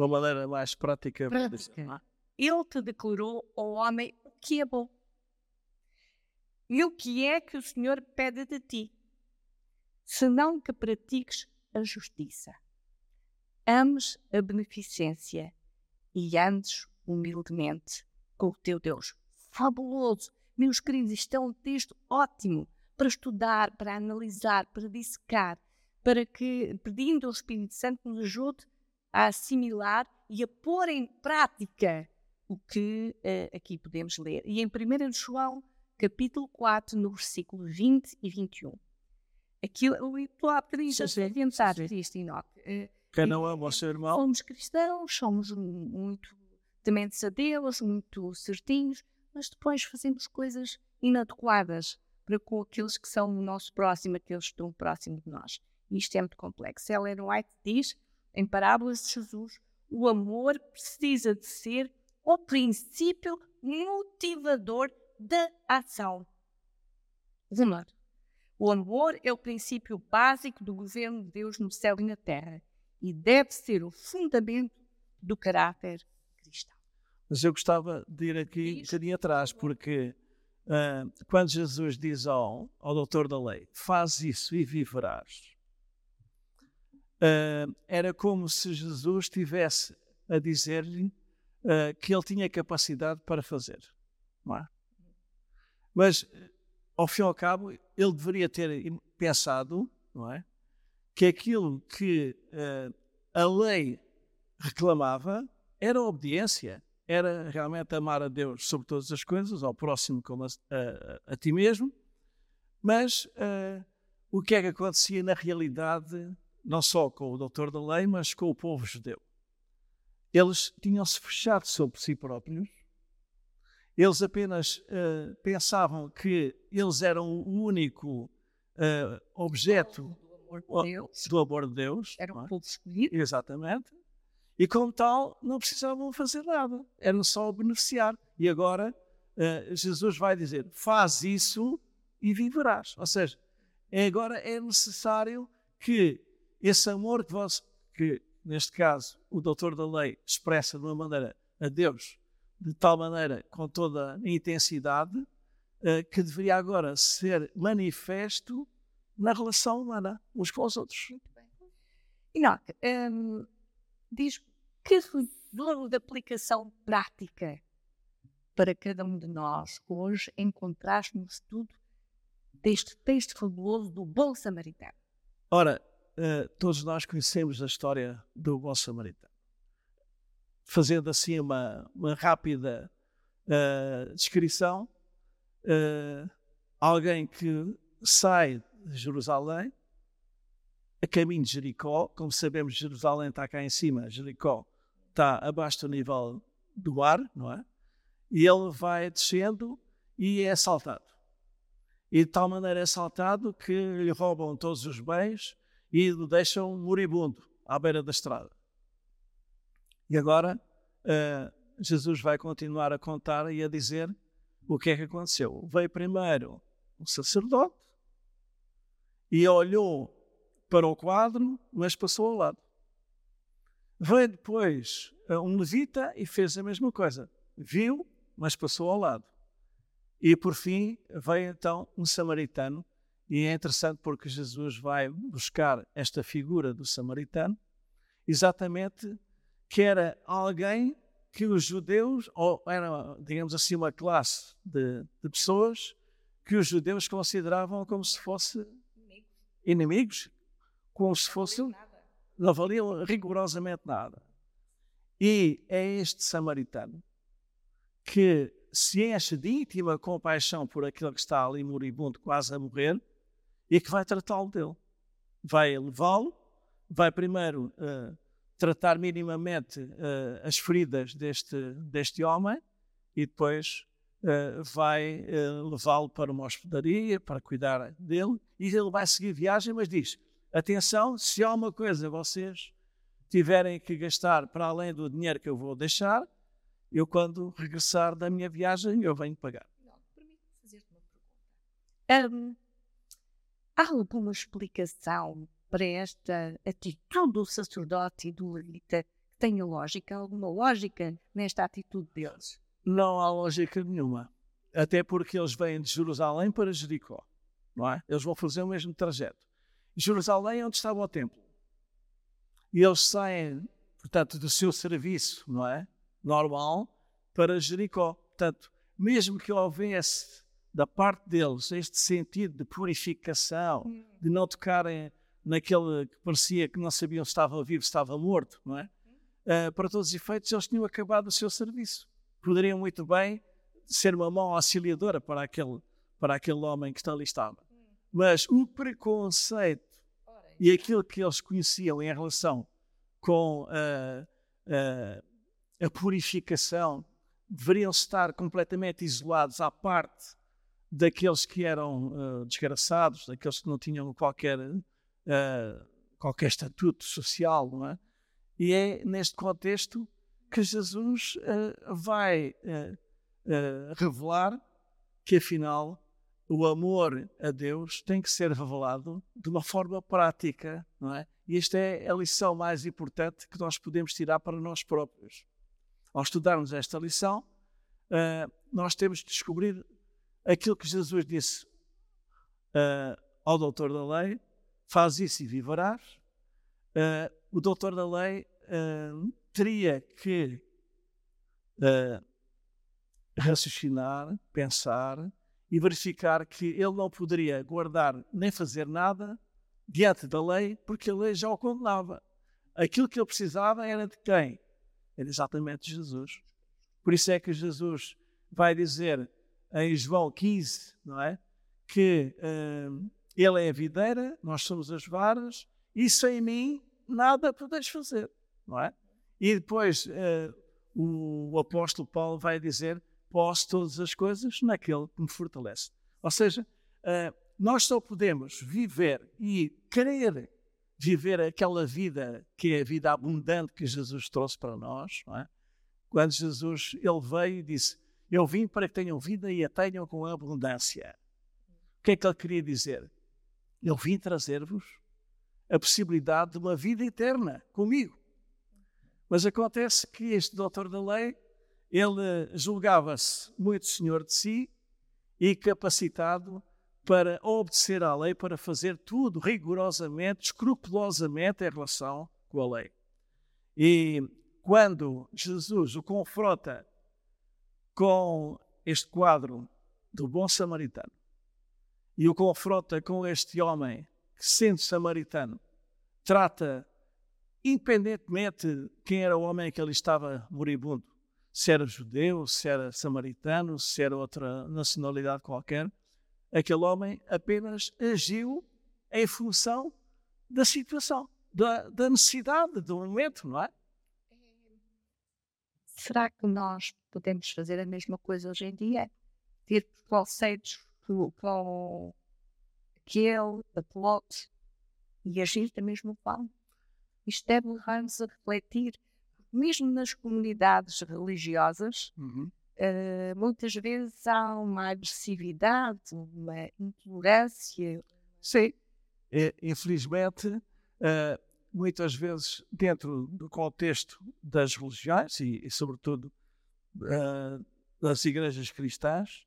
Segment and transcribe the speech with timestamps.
[0.00, 1.28] Uma maneira mais prática.
[1.28, 1.82] prática.
[1.82, 2.00] É?
[2.38, 4.88] Ele te declarou ao homem o que é bom
[6.70, 8.90] e o que é que o Senhor pede de ti?
[10.06, 12.54] Senão que pratiques a justiça,
[13.66, 15.52] ames a beneficência
[16.14, 18.06] e andes humildemente
[18.38, 19.14] com o teu Deus.
[19.50, 20.32] Fabuloso!
[20.56, 25.58] Meus queridos, isto é um texto ótimo para estudar, para analisar, para dissecar,
[26.02, 28.64] para que, pedindo ao Espírito Santo, nos ajude
[29.12, 32.08] a assimilar e a pôr em prática
[32.48, 34.42] o que uh, aqui podemos ler.
[34.44, 35.62] E em 1 João
[35.98, 38.72] capítulo 4, no versículo 20 e 21.
[39.62, 42.48] Aquilo, eu estou a pedir já a pensar isto, Enoque.
[42.64, 44.18] Eh, Quem não ama o seu irmão?
[44.18, 46.34] Somos cristãos, somos muito
[46.82, 53.28] tementes a Deus, muito certinhos, mas depois fazemos coisas inadequadas para com aqueles que são
[53.28, 55.60] o nosso próximo, aqueles que estão próximo de nós.
[55.90, 56.90] Isto é muito complexo.
[56.90, 57.96] Ellen White diz,
[58.34, 61.90] em Parábolas de Jesus, o amor precisa de ser
[62.24, 66.26] o princípio motivador da ação.
[67.50, 67.84] Vamos
[68.58, 72.62] O amor é o princípio básico do governo de Deus no céu e na terra
[73.02, 74.74] e deve ser o fundamento
[75.20, 76.00] do caráter
[76.36, 76.76] cristão.
[77.28, 80.14] Mas eu gostava de ir aqui um bocadinho atrás, porque
[80.66, 85.49] uh, quando Jesus diz ao, ao doutor da lei, faz isso e viverás,
[87.20, 89.96] uh, era como se Jesus estivesse
[90.28, 91.06] a dizer-lhe
[91.64, 93.80] uh, que ele tinha capacidade para fazer.
[94.56, 94.66] É?
[95.94, 96.26] Mas,
[96.96, 99.90] ao fim e ao cabo, ele deveria ter pensado,
[100.32, 100.42] é?
[101.14, 102.94] que aquilo que uh,
[103.34, 104.00] a lei
[104.58, 105.46] reclamava
[105.80, 110.46] era obediência, era realmente amar a Deus sobre todas as coisas, ao próximo como a,
[110.46, 111.92] a, a ti mesmo,
[112.82, 113.26] mas
[114.30, 118.34] o que é que acontecia na realidade, não só com o doutor da lei, mas
[118.34, 119.20] com o povo judeu?
[120.32, 122.68] Eles tinham-se fechado sobre si próprios,
[123.96, 128.30] eles apenas uh, pensavam que eles eram o único
[128.76, 131.26] uh, objeto do amor de Deus.
[131.28, 132.48] Do amor de Deus Era um é?
[132.48, 133.14] povo escolhido.
[133.14, 133.92] Exatamente.
[134.58, 138.14] E como tal, não precisavam fazer nada, eram só beneficiar.
[138.38, 138.94] E agora
[139.36, 141.78] uh, Jesus vai dizer: faz isso
[142.22, 142.94] e viverás.
[142.96, 143.38] Ou seja,
[143.90, 146.22] é agora é necessário que
[146.60, 147.62] esse amor que, vos,
[147.94, 152.18] que neste caso o doutor da lei expressa de uma maneira a Deus,
[152.60, 158.66] de tal maneira, com toda a intensidade, uh, que deveria agora ser manifesto
[159.16, 161.06] na relação humana, uns com os outros.
[161.10, 161.44] Muito bem.
[162.34, 163.46] Enoque, um,
[164.10, 164.38] diz
[164.84, 165.00] que
[165.52, 167.60] valor de aplicação prática
[168.54, 171.74] para cada um de nós hoje encontraste no estudo
[172.54, 174.94] deste texto fabuloso do Bom Samaritano?
[175.50, 175.82] Ora,
[176.20, 179.30] uh, todos nós conhecemos a história do Bom Samaritano
[180.70, 182.88] fazendo assim uma, uma rápida
[183.48, 184.88] uh, descrição,
[185.64, 186.30] uh,
[186.78, 189.72] alguém que sai de Jerusalém,
[191.02, 194.64] a caminho de Jericó, como sabemos, Jerusalém está cá em cima, Jericó
[195.08, 196.40] está abaixo do nível
[196.76, 197.64] do mar, não é?
[198.30, 199.76] E ele vai descendo
[200.16, 201.02] e é assaltado.
[202.12, 205.56] E de tal maneira é assaltado que lhe roubam todos os bens
[205.92, 208.50] e o deixam moribundo à beira da estrada.
[210.08, 210.60] E agora
[211.04, 214.14] uh, Jesus vai continuar a contar e a dizer
[214.68, 215.68] o que é que aconteceu.
[215.72, 216.60] Veio primeiro
[216.98, 217.74] o sacerdote
[219.30, 220.14] e olhou
[220.68, 222.58] para o quadro, mas passou ao lado.
[223.98, 227.30] Veio depois uh, um levita e fez a mesma coisa.
[227.56, 229.24] Viu, mas passou ao lado.
[230.20, 232.84] E por fim veio então um samaritano.
[233.30, 237.56] E é interessante porque Jesus vai buscar esta figura do samaritano
[238.26, 239.16] exatamente
[239.68, 240.96] que era alguém
[241.30, 245.94] que os judeus, ou era, digamos assim, uma classe de, de pessoas
[246.44, 248.66] que os judeus consideravam como se fossem
[249.64, 250.28] inimigos,
[250.92, 251.72] como se fossem.
[252.36, 254.20] Não valiam rigorosamente nada.
[255.20, 257.00] E é este samaritano
[258.02, 263.00] que se enche de íntima compaixão por aquele que está ali moribundo, quase a morrer,
[263.70, 264.74] e que vai tratá-lo dele.
[265.42, 266.34] Vai levá-lo,
[266.88, 268.16] vai primeiro uh,
[268.58, 272.60] tratar minimamente uh, as feridas deste, deste homem
[273.16, 273.86] e depois
[274.22, 279.72] uh, vai uh, levá-lo para uma hospedaria para cuidar dele e ele vai seguir viagem,
[279.72, 280.18] mas diz:
[280.52, 282.72] atenção, se há uma coisa vocês
[283.30, 286.22] tiverem que gastar para além do dinheiro que eu vou deixar,
[286.92, 289.66] eu quando regressar da minha viagem eu venho pagar.
[289.84, 292.36] Não, permite-me fazer-te uma pergunta.
[292.36, 292.56] Um,
[293.80, 300.16] há alguma explicação para esta atitude do sacerdote e do levita que tenha lógica?
[300.16, 302.60] Alguma lógica nesta atitude deles?
[302.84, 304.30] Não há lógica nenhuma.
[304.74, 307.24] Até porque eles vêm de Jerusalém para Jericó.
[307.74, 308.02] Não é?
[308.06, 309.38] Eles vão fazer o mesmo trajeto.
[309.96, 311.40] Jerusalém é onde estava o templo.
[312.72, 313.66] E eles saem,
[314.00, 315.88] portanto, do seu serviço, não é?
[316.22, 316.86] Normal,
[317.32, 318.14] para Jericó.
[318.14, 324.04] Portanto, mesmo que houvesse da parte deles este sentido de purificação, hum.
[324.20, 325.12] de não tocarem
[325.44, 328.88] naquele que parecia que não sabiam se estava vivo, se estava morto, não é?
[329.46, 332.06] Uh, para todos os efeitos, eles tinham acabado o seu serviço.
[332.42, 333.42] Poderiam muito bem
[333.86, 335.80] ser uma mão auxiliadora para aquele,
[336.18, 337.56] para aquele homem que ali estava.
[338.12, 339.90] Mas o preconceito
[340.58, 342.66] e aquilo que eles conheciam em relação
[343.20, 344.22] com uh,
[344.66, 347.04] uh, a purificação
[347.48, 350.36] deveriam estar completamente isolados à parte
[350.90, 355.86] daqueles que eram uh, desgraçados, daqueles que não tinham qualquer uh,
[356.18, 357.98] qualquer estatuto social, não é?
[358.58, 360.06] E é neste contexto
[360.50, 362.54] que Jesus uh, vai
[363.96, 364.60] revelar
[365.24, 366.02] que, afinal,
[366.46, 371.26] o amor a Deus tem que ser revelado de uma forma prática, não é?
[371.48, 375.46] E esta é a lição mais importante que nós podemos tirar para nós próprios.
[376.12, 377.42] Ao estudarmos esta lição,
[378.72, 379.84] nós temos de descobrir
[380.44, 381.66] aquilo que Jesus disse
[383.44, 384.40] ao doutor da lei,
[384.86, 386.18] faz isso e viverás.
[386.90, 390.60] Uh, o doutor da lei uh, teria que
[391.78, 392.24] uh,
[393.38, 395.18] raciocinar, pensar
[395.70, 399.38] e verificar que ele não poderia guardar nem fazer nada
[399.88, 402.22] diante da lei, porque a lei já o condenava.
[402.74, 404.60] Aquilo que ele precisava era de quem?
[405.16, 406.40] Era exatamente de Jesus.
[407.02, 408.16] Por isso é que Jesus
[408.50, 409.30] vai dizer
[409.72, 411.38] em João 15, não é?
[411.86, 417.88] Que uh, ele é a videira, nós somos as varas, e sem mim nada podes
[417.88, 418.30] fazer,
[418.66, 418.92] não é?
[419.40, 420.54] E depois uh,
[420.94, 425.90] o, o apóstolo Paulo vai dizer: Posso todas as coisas naquele que me fortalece.
[426.22, 426.66] Ou seja,
[427.04, 430.50] uh, nós só podemos viver e querer
[430.98, 435.48] viver aquela vida que é a vida abundante que Jesus trouxe para nós, não é?
[436.08, 437.96] Quando Jesus ele veio e disse:
[438.30, 441.14] Eu vim para que tenham vida e a tenham com abundância.
[441.98, 443.10] O que é que ele queria dizer?
[443.82, 444.84] Eu vim trazer-vos
[445.68, 448.18] a possibilidade de uma vida eterna comigo.
[449.28, 451.36] Mas acontece que este doutor da lei,
[451.90, 454.70] ele julgava-se muito senhor de si
[455.38, 456.62] e capacitado
[457.04, 462.90] para obedecer à lei, para fazer tudo rigorosamente, escrupulosamente em relação com a lei.
[463.76, 464.20] E
[464.62, 466.86] quando Jesus o confronta
[468.00, 469.68] com este quadro
[470.10, 471.12] do bom samaritano
[472.16, 474.08] e o confronta com este homem
[474.38, 475.60] que, sendo samaritano,
[476.24, 476.88] trata
[477.62, 481.04] independentemente quem era o homem que ali estava moribundo,
[481.52, 485.86] se era judeu, se era samaritano, se era outra nacionalidade qualquer,
[486.50, 488.66] aquele homem apenas agiu
[489.12, 489.92] em função
[490.48, 493.68] da situação, da, da necessidade do momento, não é?
[496.00, 499.10] Será que nós podemos fazer a mesma coisa hoje em dia?
[499.66, 502.14] Ter preconceitos com
[502.96, 503.82] aquele, a
[505.26, 506.48] e agir da mesma forma?
[507.26, 508.94] Isto deve levar-nos a refletir,
[509.52, 512.50] mesmo nas comunidades religiosas, uhum.
[512.78, 518.02] uh, muitas vezes há uma agressividade, uma intolerância.
[518.40, 518.72] Sim,
[519.30, 526.30] é, infelizmente, uh, muitas vezes dentro do contexto das religiões e, e sobretudo,
[526.96, 527.64] uh,
[528.00, 529.46] das igrejas cristãs,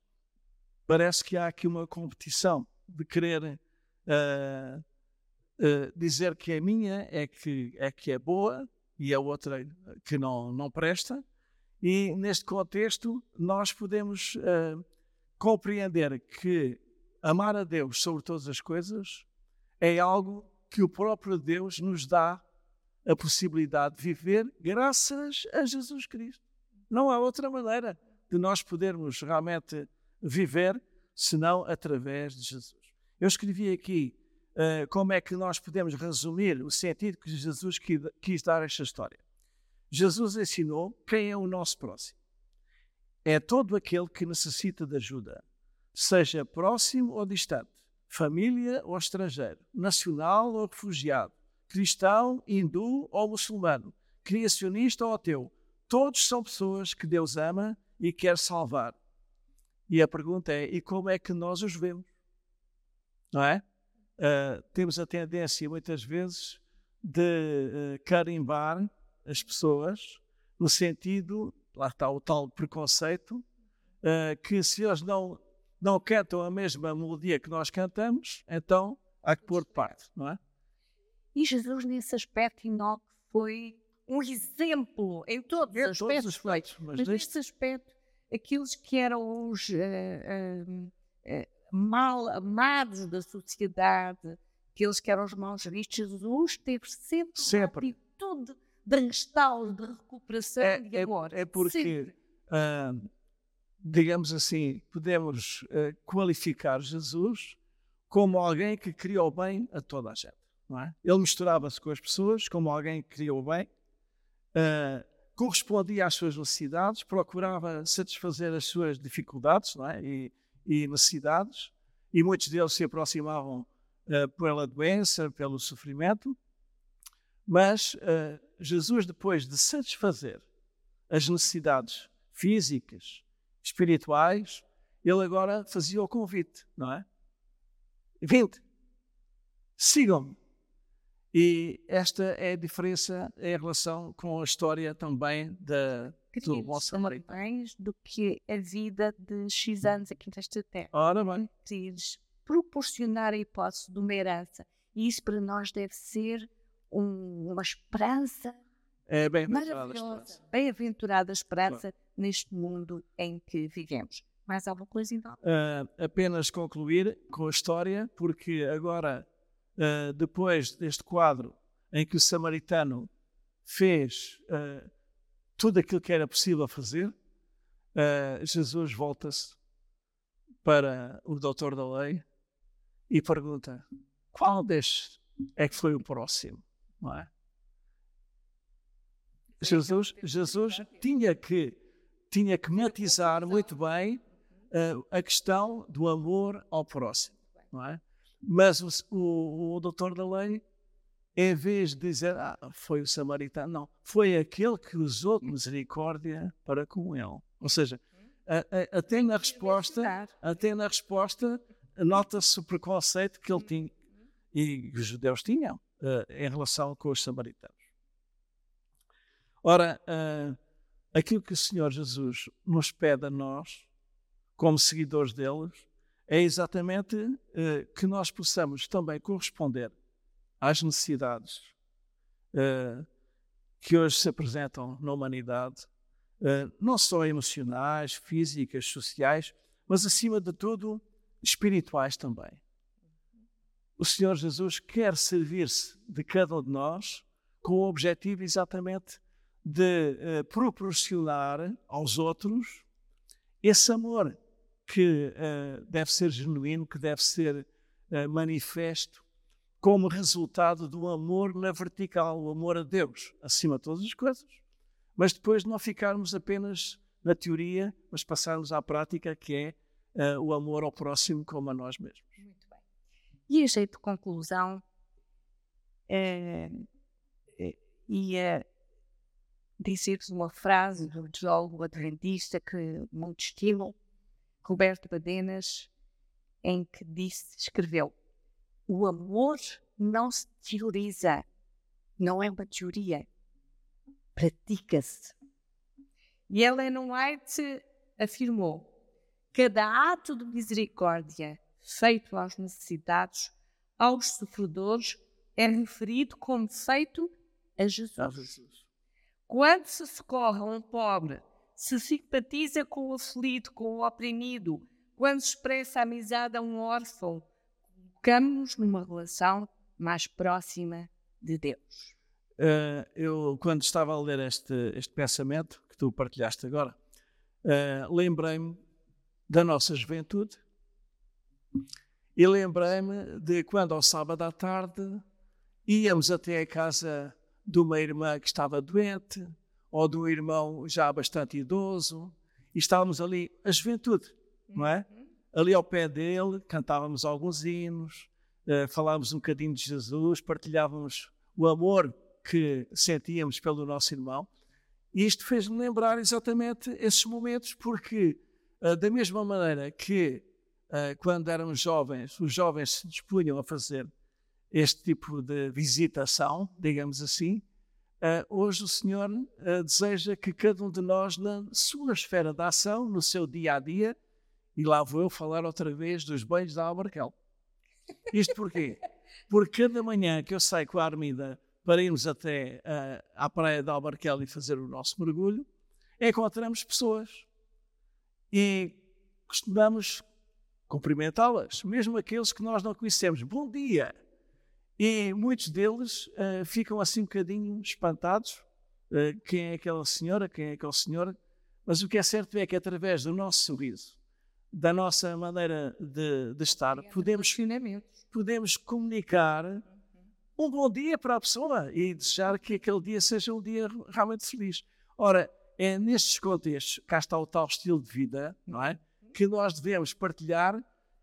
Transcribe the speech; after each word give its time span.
parece 0.88 1.24
que 1.24 1.38
há 1.38 1.48
aqui 1.48 1.68
uma 1.68 1.88
competição 1.88 2.66
de 2.88 3.06
querer 3.06 3.44
uh, 3.44 4.80
uh, 4.80 5.92
dizer 5.96 6.36
que 6.36 6.54
a 6.54 6.62
minha 6.62 7.08
é 7.12 7.28
que 7.28 7.74
é, 7.78 7.92
que 7.92 8.12
é 8.12 8.20
boa 8.20 8.68
e 8.98 9.14
a 9.14 9.20
outra 9.20 9.66
que 10.06 10.18
não, 10.18 10.52
não 10.54 10.72
presta. 10.72 11.24
E 11.82 12.16
neste 12.16 12.46
contexto, 12.46 13.22
nós 13.38 13.74
podemos 13.74 14.38
compreender 15.38 16.18
que 16.22 16.80
amar 17.22 17.58
a 17.58 17.66
Deus 17.66 18.02
sobre 18.02 18.24
todas 18.24 18.48
as 18.48 18.62
coisas 18.62 19.26
é 19.82 20.00
algo 20.00 20.50
que 20.74 20.82
o 20.82 20.90
próprio 20.90 21.38
Deus 21.38 21.78
nos 21.78 22.08
dá 22.08 22.44
a 23.06 23.16
possibilidade 23.16 23.96
de 23.98 24.02
viver 24.02 24.52
graças 24.60 25.46
a 25.54 25.64
Jesus 25.66 26.08
Cristo. 26.08 26.44
Não 26.90 27.12
há 27.12 27.20
outra 27.20 27.48
maneira 27.48 27.96
de 28.28 28.40
nós 28.40 28.64
podermos 28.64 29.22
realmente 29.22 29.88
viver 30.20 30.82
senão 31.14 31.64
através 31.66 32.34
de 32.34 32.42
Jesus. 32.42 32.82
Eu 33.20 33.28
escrevi 33.28 33.72
aqui 33.72 34.18
uh, 34.56 34.88
como 34.90 35.14
é 35.14 35.22
que 35.22 35.36
nós 35.36 35.60
podemos 35.60 35.94
resumir 35.94 36.60
o 36.64 36.72
sentido 36.72 37.20
que 37.20 37.30
Jesus 37.30 37.78
quis, 38.20 38.42
dar 38.42 38.64
a 38.64 38.66
esta 38.66 38.82
história. 38.82 39.20
Jesus 39.92 40.36
ensinou 40.38 40.92
quem 41.06 41.30
é 41.30 41.38
o 41.38 41.46
nosso 41.46 41.78
próximo. 41.78 42.18
É 43.24 43.40
todo 43.40 43.76
aquele 43.76 44.08
que 44.08 44.26
necessita 44.26 44.88
de 44.88 44.96
ajuda, 44.96 45.44
seja 45.94 46.44
próximo 46.44 47.14
ou 47.14 47.28
distante 47.28 47.73
família 48.14 48.80
ou 48.86 48.96
estrangeiro, 48.96 49.60
nacional 49.74 50.54
ou 50.54 50.68
refugiado, 50.68 51.34
cristão, 51.68 52.44
hindu 52.48 53.10
ou 53.12 53.28
muçulmano, 53.28 53.92
criacionista 54.24 55.04
ou 55.04 55.16
ateu. 55.16 55.52
Todos 55.88 56.28
são 56.28 56.44
pessoas 56.44 56.94
que 56.94 57.08
Deus 57.08 57.38
ama 57.38 57.76
e 58.00 58.14
quer 58.14 58.38
salvar. 58.38 58.94
E 59.90 60.00
a 60.00 60.08
pergunta 60.08 60.54
é: 60.54 60.66
e 60.66 60.80
como 60.80 61.10
é 61.10 61.18
que 61.18 61.34
nós 61.34 61.64
os 61.64 61.76
vemos? 61.76 62.06
Não 63.34 63.44
é? 63.44 63.64
Uh, 64.20 64.62
temos 64.74 65.00
a 65.00 65.08
tendência, 65.08 65.68
muitas 65.68 66.04
vezes, 66.04 66.60
de 67.04 67.20
uh, 67.20 68.04
carimbar 68.06 68.88
as 69.26 69.42
pessoas 69.42 70.20
no 70.60 70.70
sentido, 70.70 71.52
lá 71.76 71.88
está 71.88 72.10
o 72.12 72.22
tal 72.22 72.48
preconceito, 72.48 73.38
uh, 73.38 74.40
que 74.44 74.62
se 74.62 74.84
eles 74.84 75.02
não 75.02 75.40
não 75.84 76.00
cantam 76.00 76.42
a 76.42 76.50
mesma 76.50 76.96
melodia 76.96 77.38
que 77.38 77.50
nós 77.50 77.70
cantamos, 77.70 78.44
então 78.48 78.98
há 79.22 79.36
que 79.36 79.46
pôr 79.46 79.66
de 79.66 79.72
parte, 79.72 80.10
não 80.16 80.30
é? 80.30 80.40
E 81.36 81.46
Jesus, 81.46 81.84
nesse 81.84 82.16
aspecto, 82.16 82.66
Enoque 82.66 83.04
foi 83.32 83.76
um 84.08 84.22
exemplo 84.22 85.26
em 85.28 85.42
todos, 85.42 85.76
os 85.76 86.02
aspectos, 86.02 86.26
os 86.26 86.36
aspectos. 86.36 86.78
Mas, 86.80 87.00
mas 87.00 87.08
neste 87.08 87.38
aspecto, 87.38 87.92
aqueles 88.34 88.76
que 88.76 88.98
eram 88.98 89.50
os 89.50 89.68
uh, 89.70 89.74
uh, 89.76 90.86
uh, 90.86 91.48
mal 91.76 92.30
amados 92.30 93.06
da 93.08 93.22
sociedade, 93.22 94.38
aqueles 94.74 95.02
que 95.02 95.12
eram 95.12 95.26
os 95.26 95.34
maus 95.34 95.66
vistos, 95.66 95.98
Jesus 95.98 96.58
teve 96.58 96.86
sempre, 96.88 97.42
sempre. 97.42 97.88
uma 97.88 97.92
atitude 97.92 98.56
de 98.86 99.00
restauro, 99.00 99.74
de 99.74 99.86
recuperação 99.86 100.64
é, 100.64 100.80
de 100.80 100.98
amor. 100.98 101.34
É, 101.34 101.42
é 101.42 101.46
porque 101.46 102.14
digamos 103.84 104.32
assim, 104.32 104.82
podemos 104.92 105.64
uh, 105.64 105.96
qualificar 106.06 106.80
Jesus 106.80 107.58
como 108.08 108.38
alguém 108.38 108.78
que 108.78 108.94
criou 108.94 109.30
bem 109.30 109.68
a 109.74 109.82
toda 109.82 110.12
a 110.12 110.16
gente. 110.16 110.38
Não 110.70 110.80
é? 110.80 110.96
Ele 111.04 111.18
misturava-se 111.18 111.82
com 111.82 111.90
as 111.90 112.00
pessoas 112.00 112.48
como 112.48 112.70
alguém 112.70 113.04
que 113.04 113.10
criou 113.10 113.44
bem, 113.44 113.68
uh, 114.56 115.04
correspondia 115.36 116.06
às 116.06 116.16
suas 116.16 116.38
necessidades, 116.38 117.04
procurava 117.04 117.86
satisfazer 117.86 118.54
as 118.54 118.66
suas 118.66 118.98
dificuldades 118.98 119.76
não 119.76 119.90
é? 119.90 120.02
e, 120.02 120.32
e 120.66 120.88
necessidades, 120.88 121.72
e 122.14 122.24
muitos 122.24 122.48
deles 122.48 122.74
se 122.74 122.84
aproximavam 122.84 123.66
uh, 124.08 124.30
pela 124.38 124.66
doença, 124.66 125.30
pelo 125.32 125.60
sofrimento. 125.60 126.38
Mas 127.46 127.98
Jesus, 128.58 129.06
depois 129.06 129.46
de 129.46 129.58
satisfazer 129.58 130.42
as 131.10 131.28
necessidades 131.28 132.08
físicas, 132.32 133.23
espirituais, 133.64 134.62
ele 135.04 135.24
agora 135.24 135.64
fazia 135.66 136.02
o 136.02 136.08
convite, 136.08 136.66
não 136.76 136.92
é? 136.92 137.06
Vinte, 138.22 138.62
sigam-me. 139.78 140.36
E 141.34 141.84
esta 141.88 142.24
é 142.24 142.52
a 142.52 142.56
diferença 142.56 143.34
em 143.38 143.58
relação 143.58 144.14
com 144.14 144.40
a 144.40 144.44
história 144.44 144.94
também 144.94 145.58
da, 145.60 146.14
do 146.46 146.62
bom 146.62 146.80
samaritano. 146.80 147.40
mais 147.40 147.74
do 147.76 147.94
que 148.04 148.40
a 148.48 148.58
vida 148.58 149.16
de 149.18 149.50
X 149.50 149.84
anos 149.84 150.12
aqui 150.12 150.30
nesta 150.36 150.62
terra. 150.64 150.90
Ora 150.94 151.26
bem. 151.26 151.50
Preciso 151.64 152.20
proporcionar 152.46 153.34
a 153.34 153.38
hipótese 153.38 153.92
de 153.92 153.98
uma 153.98 154.14
herança. 154.14 154.64
E 154.96 155.08
isso 155.08 155.24
para 155.24 155.42
nós 155.42 155.72
deve 155.72 155.96
ser 155.96 156.48
um, 156.92 157.52
uma 157.52 157.64
esperança 157.64 158.56
é 159.08 159.28
bem-aventurada 159.28 159.94
esperança. 159.94 160.44
Bem-aventurada 160.52 161.32
esperança 161.34 161.92
claro. 161.92 161.96
Neste 162.16 162.54
mundo 162.54 163.04
em 163.18 163.40
que 163.40 163.68
vivemos. 163.68 164.24
Mais 164.46 164.68
alguma 164.68 164.88
coisa, 164.88 165.16
então? 165.16 165.34
Uh, 165.36 166.04
apenas 166.04 166.50
concluir 166.50 167.18
com 167.32 167.48
a 167.48 167.50
história, 167.50 168.10
porque 168.16 168.68
agora 168.72 169.26
uh, 169.78 170.14
depois 170.14 170.76
deste 170.76 171.04
quadro 171.04 171.56
em 171.92 172.06
que 172.06 172.18
o 172.18 172.20
samaritano 172.20 173.10
fez 173.64 174.40
uh, 174.50 174.90
tudo 175.58 175.80
aquilo 175.80 176.02
que 176.02 176.12
era 176.12 176.28
possível 176.28 176.68
fazer, 176.68 177.14
Jesus 178.44 178.92
volta-se 178.92 179.56
para 180.64 181.22
o 181.24 181.40
doutor 181.40 181.76
da 181.76 181.88
lei 181.88 182.24
e 183.08 183.22
pergunta: 183.22 183.86
qual 184.32 184.64
destes 184.64 185.22
é 185.56 185.70
que 185.70 185.76
foi 185.76 185.94
o 185.94 186.04
próximo? 186.04 186.62
Não 187.00 187.16
é? 187.16 187.30
Jesus, 189.62 190.14
Jesus 190.24 190.82
tinha 191.00 191.36
que 191.36 191.72
tinha 192.34 192.58
que 192.58 192.72
matizar 192.72 193.46
muito 193.48 193.76
bem 193.76 194.16
uh, 194.16 195.06
a 195.12 195.22
questão 195.22 195.86
do 195.88 196.08
amor 196.08 196.66
ao 196.72 196.84
próximo, 196.84 197.38
não 197.72 197.86
é? 197.86 198.02
Mas 198.42 198.82
o, 198.82 199.16
o, 199.16 199.76
o 199.76 199.80
doutor 199.80 200.16
da 200.16 200.28
lei, 200.28 200.60
em 201.38 201.54
vez 201.54 201.92
de 201.92 201.98
dizer, 201.98 202.36
ah, 202.36 202.58
foi 202.72 203.02
o 203.02 203.08
samaritano, 203.08 203.72
não, 203.72 203.90
foi 204.02 204.36
aquele 204.36 204.80
que 204.80 204.98
usou 204.98 205.40
de 205.40 205.46
misericórdia 205.46 206.52
para 206.66 206.88
com 206.88 207.16
ele. 207.16 207.40
Ou 207.60 207.70
seja, 207.70 208.02
até 208.92 209.22
na 209.22 209.38
resposta, 209.38 210.28
até 210.42 210.74
na 210.74 210.88
resposta, 210.88 211.62
nota-se 211.98 212.60
o 212.60 212.64
preconceito 212.64 213.40
que 213.40 213.54
ele 213.54 213.64
tinha 213.64 213.92
e 214.56 214.92
os 214.96 215.06
judeus 215.06 215.44
tinham 215.44 215.76
uh, 215.76 216.26
em 216.32 216.50
relação 216.50 216.96
com 216.96 217.10
os 217.10 217.24
samaritanos. 217.24 217.78
Ora, 219.64 220.02
uh, 220.04 220.63
aquilo 221.14 221.42
que 221.42 221.54
o 221.54 221.58
Senhor 221.58 221.92
Jesus 221.92 222.50
nos 222.66 222.92
pede 222.92 223.26
a 223.26 223.30
nós, 223.30 223.86
como 224.56 224.80
seguidores 224.80 225.34
deles, 225.34 225.88
é 226.28 226.42
exatamente 226.42 227.16
uh, 227.16 227.94
que 227.96 228.08
nós 228.08 228.32
possamos 228.32 228.88
também 228.88 229.20
corresponder 229.20 229.92
às 230.60 230.82
necessidades 230.82 231.62
uh, 232.54 233.06
que 233.80 233.98
hoje 233.98 234.18
se 234.18 234.30
apresentam 234.30 234.98
na 235.02 235.14
humanidade, 235.14 235.86
uh, 236.42 236.72
não 236.80 236.98
só 236.98 237.26
emocionais, 237.26 238.14
físicas, 238.14 238.86
sociais, 238.86 239.54
mas 239.88 240.06
acima 240.06 240.40
de 240.40 240.54
tudo 240.54 241.02
espirituais 241.42 242.16
também. 242.16 242.52
O 243.98 244.06
Senhor 244.06 244.36
Jesus 244.36 244.80
quer 244.80 245.16
servir-se 245.16 245.98
de 246.08 246.24
cada 246.24 246.56
um 246.56 246.64
de 246.64 246.70
nós 246.70 247.24
com 247.62 247.74
o 247.74 247.88
objetivo 247.88 248.44
exatamente 248.44 249.20
de 249.66 250.18
uh, 250.42 250.44
proporcionar 250.46 251.74
aos 251.88 252.18
outros 252.20 252.84
esse 253.62 253.92
amor 253.92 254.38
que 254.86 255.34
uh, 255.34 255.86
deve 255.86 256.12
ser 256.12 256.30
genuíno, 256.30 256.86
que 256.86 257.00
deve 257.00 257.24
ser 257.24 257.66
uh, 258.12 258.30
manifesto 258.30 259.24
como 259.80 260.08
resultado 260.08 260.88
do 260.88 261.08
amor 261.08 261.56
na 261.56 261.72
vertical, 261.72 262.42
o 262.42 262.50
amor 262.50 262.78
a 262.78 262.84
Deus, 262.84 263.34
acima 263.42 263.78
de 263.78 263.84
todas 263.84 264.04
as 264.04 264.14
coisas. 264.14 264.46
Mas 265.16 265.34
depois 265.34 265.64
de 265.64 265.70
não 265.70 265.80
ficarmos 265.80 266.34
apenas 266.34 267.00
na 267.24 267.36
teoria, 267.36 267.94
mas 268.12 268.24
passarmos 268.24 268.72
à 268.72 268.82
prática, 268.82 269.36
que 269.36 269.56
é 270.16 270.40
o 270.40 270.54
amor 270.54 270.84
ao 270.84 270.92
próximo 270.92 271.44
como 271.44 271.70
a 271.70 271.74
nós 271.74 271.98
mesmos. 271.98 272.24
Muito 272.38 272.68
bem. 272.70 272.80
E 273.50 273.64
a 273.64 273.68
jeito 273.68 273.94
de 273.94 274.00
conclusão, 274.00 274.82
é, 276.08 276.72
e 278.08 278.36
dizer-vos 279.80 280.30
uma 280.30 280.50
frase 280.50 281.08
do 281.08 281.30
teólogo 281.30 281.84
adventista 281.84 282.60
que 282.60 283.08
muito 283.12 283.40
estimo, 283.40 283.96
Roberto 284.64 285.10
Badenas, 285.10 285.90
em 286.64 286.86
que 286.86 287.04
disse, 287.04 287.58
escreveu: 287.58 288.14
O 288.88 289.06
amor 289.06 289.58
não 289.98 290.32
se 290.32 290.48
teoriza, 290.62 291.44
não 292.18 292.42
é 292.42 292.50
uma 292.50 292.66
teoria, 292.66 293.28
pratica-se. 294.34 295.34
E 296.50 296.64
Ellen 296.64 296.98
White 296.98 297.84
afirmou: 298.18 298.90
cada 299.52 300.12
ato 300.12 300.36
de 300.36 300.46
misericórdia 300.46 301.60
feito 301.82 302.38
aos 302.38 302.58
necessitados, 302.58 303.52
aos 304.00 304.34
sofredores, 304.36 305.18
é 305.56 305.68
referido 305.68 306.38
como 306.38 306.68
feito 306.68 307.30
a 307.78 307.88
Jesus. 307.88 308.60
Quando 309.48 309.86
se 309.86 310.06
socorre 310.08 310.60
a 310.60 310.64
um 310.64 310.82
pobre, 310.82 311.42
se 311.76 312.00
simpatiza 312.00 312.86
com 312.86 313.10
o 313.10 313.14
aflito, 313.16 313.72
com 313.72 313.98
o 313.98 314.08
oprimido, 314.08 314.82
quando 315.16 315.40
expressa 315.40 316.02
amizade 316.02 316.58
a 316.58 316.62
um 316.62 316.80
órfão, 316.80 317.44
colocamos-nos 318.24 318.78
numa 318.78 319.04
relação 319.04 319.68
mais 319.98 320.28
próxima 320.28 321.10
de 321.42 321.58
Deus. 321.58 322.16
Uh, 322.54 323.06
eu, 323.16 323.58
quando 323.62 323.82
estava 323.82 324.14
a 324.14 324.22
ler 324.22 324.40
este, 324.40 324.74
este 324.96 325.14
pensamento 325.14 325.84
que 325.90 325.98
tu 325.98 326.12
partilhaste 326.12 326.66
agora, 326.66 326.96
uh, 327.66 328.14
lembrei-me 328.14 328.78
da 329.50 329.64
nossa 329.64 329.94
juventude 329.96 330.58
e 332.38 332.48
lembrei-me 332.48 333.40
de 333.40 333.64
quando, 333.64 333.94
ao 333.94 334.02
sábado 334.02 334.44
à 334.44 334.52
tarde, 334.52 335.22
íamos 335.86 336.32
até 336.32 336.62
a 336.62 336.66
casa 336.66 337.36
de 337.66 337.80
uma 337.80 338.00
irmã 338.00 338.40
que 338.40 338.48
estava 338.48 338.82
doente, 338.82 339.48
ou 339.92 340.08
de 340.08 340.18
um 340.18 340.28
irmão 340.28 340.88
já 340.88 341.12
bastante 341.14 341.58
idoso, 341.58 342.34
e 342.74 342.80
estávamos 342.80 343.22
ali, 343.22 343.52
a 343.64 343.72
juventude, 343.72 344.34
não 344.68 344.86
é? 344.86 345.06
Uhum. 345.10 345.28
Ali 345.54 345.74
ao 345.74 345.84
pé 345.84 346.08
dele, 346.08 346.60
cantávamos 346.68 347.24
alguns 347.24 347.64
hinos, 347.64 348.28
uh, 348.68 348.88
falávamos 348.88 349.34
um 349.34 349.38
bocadinho 349.38 349.74
de 349.74 349.84
Jesus, 349.84 350.42
partilhávamos 350.42 351.32
o 351.56 351.68
amor 351.68 352.14
que 352.44 352.88
sentíamos 352.94 353.60
pelo 353.60 353.86
nosso 353.86 354.14
irmão. 354.14 354.48
E 355.14 355.26
isto 355.26 355.46
fez-me 355.46 355.78
lembrar 355.78 356.18
exatamente 356.18 356.90
esses 357.00 357.24
momentos, 357.26 357.76
porque, 357.76 358.40
uh, 358.82 358.96
da 358.96 359.12
mesma 359.12 359.46
maneira 359.46 359.92
que 359.92 360.44
uh, 360.90 361.16
quando 361.20 361.50
éramos 361.50 361.80
jovens, 361.80 362.40
os 362.40 362.52
jovens 362.52 362.94
se 362.94 363.08
dispunham 363.08 363.60
a 363.60 363.64
fazer 363.64 364.08
este 364.74 365.04
tipo 365.04 365.40
de 365.40 365.70
visitação, 365.70 366.68
digamos 366.80 367.22
assim, 367.22 367.62
uh, 368.18 368.44
hoje 368.50 368.84
o 368.84 368.88
Senhor 368.88 369.30
uh, 369.30 369.84
deseja 369.84 370.36
que 370.36 370.52
cada 370.52 370.84
um 370.84 370.90
de 370.90 371.00
nós, 371.00 371.38
na 371.38 371.64
sua 371.72 372.12
esfera 372.12 372.52
de 372.52 372.64
ação, 372.64 373.08
no 373.08 373.22
seu 373.22 373.46
dia 373.46 373.76
a 373.76 373.80
dia, 373.80 374.18
e 374.76 374.84
lá 374.84 375.04
vou 375.04 375.22
eu 375.22 375.30
falar 375.30 375.64
outra 375.64 375.94
vez 375.94 376.26
dos 376.26 376.44
banhos 376.44 376.74
da 376.74 376.86
Albarquel. 376.86 377.32
Isto 378.34 378.56
porquê? 378.56 379.00
Porque 379.48 379.84
cada 379.84 380.02
manhã 380.02 380.42
que 380.42 380.56
eu 380.56 380.60
saio 380.60 380.88
com 380.88 380.98
a 380.98 381.06
Armida 381.06 381.60
para 381.86 382.02
irmos 382.02 382.26
até 382.26 382.82
uh, 382.84 383.24
à 383.36 383.48
praia 383.48 383.84
da 383.84 383.94
Albarquel 383.94 384.42
e 384.42 384.48
fazer 384.48 384.80
o 384.80 384.88
nosso 384.88 385.24
mergulho, 385.24 385.64
encontramos 386.20 386.84
pessoas 386.84 387.46
e 388.52 388.92
costumamos 389.48 390.24
cumprimentá-las, 390.88 391.84
mesmo 391.84 392.18
aqueles 392.18 392.52
que 392.52 392.64
nós 392.64 392.82
não 392.82 392.96
conhecemos. 392.96 393.44
Bom 393.44 393.70
dia! 393.70 394.23
E 394.98 395.34
muitos 395.34 395.70
deles 395.70 396.28
uh, 396.28 396.66
ficam 396.66 397.00
assim 397.00 397.22
um 397.22 397.26
bocadinho 397.26 397.82
espantados. 397.82 398.64
Uh, 399.12 399.40
quem 399.46 399.72
é 399.72 399.74
aquela 399.74 400.06
senhora, 400.06 400.48
quem 400.48 400.66
é 400.66 400.72
aquele 400.74 400.94
senhor? 400.94 401.36
Mas 401.86 402.02
o 402.02 402.08
que 402.08 402.18
é 402.18 402.24
certo 402.24 402.58
é 402.58 402.66
que 402.66 402.76
através 402.76 403.24
do 403.24 403.34
nosso 403.34 403.60
sorriso, 403.60 404.16
da 404.72 404.94
nossa 404.94 405.36
maneira 405.36 405.96
de, 406.00 406.54
de 406.54 406.64
estar, 406.64 407.02
podemos, 407.10 407.56
podemos 408.32 408.78
comunicar 408.78 409.66
um 410.58 410.70
bom 410.70 410.90
dia 410.90 411.18
para 411.18 411.36
a 411.36 411.42
pessoa 411.42 411.92
e 411.94 412.14
desejar 412.14 412.58
que 412.60 412.76
aquele 412.76 413.02
dia 413.02 413.20
seja 413.20 413.54
um 413.54 413.62
dia 413.62 413.88
realmente 414.10 414.46
feliz. 414.46 414.84
Ora, 415.18 415.50
é 415.78 415.98
nestes 415.98 416.40
contextos, 416.40 417.04
cá 417.08 417.18
está 417.18 417.38
o 417.38 417.46
tal 417.46 417.66
estilo 417.66 418.00
de 418.00 418.10
vida, 418.10 418.56
não 418.66 418.82
é? 418.82 419.00
Que 419.34 419.48
nós 419.48 419.74
devemos 419.74 420.14
partilhar 420.14 420.82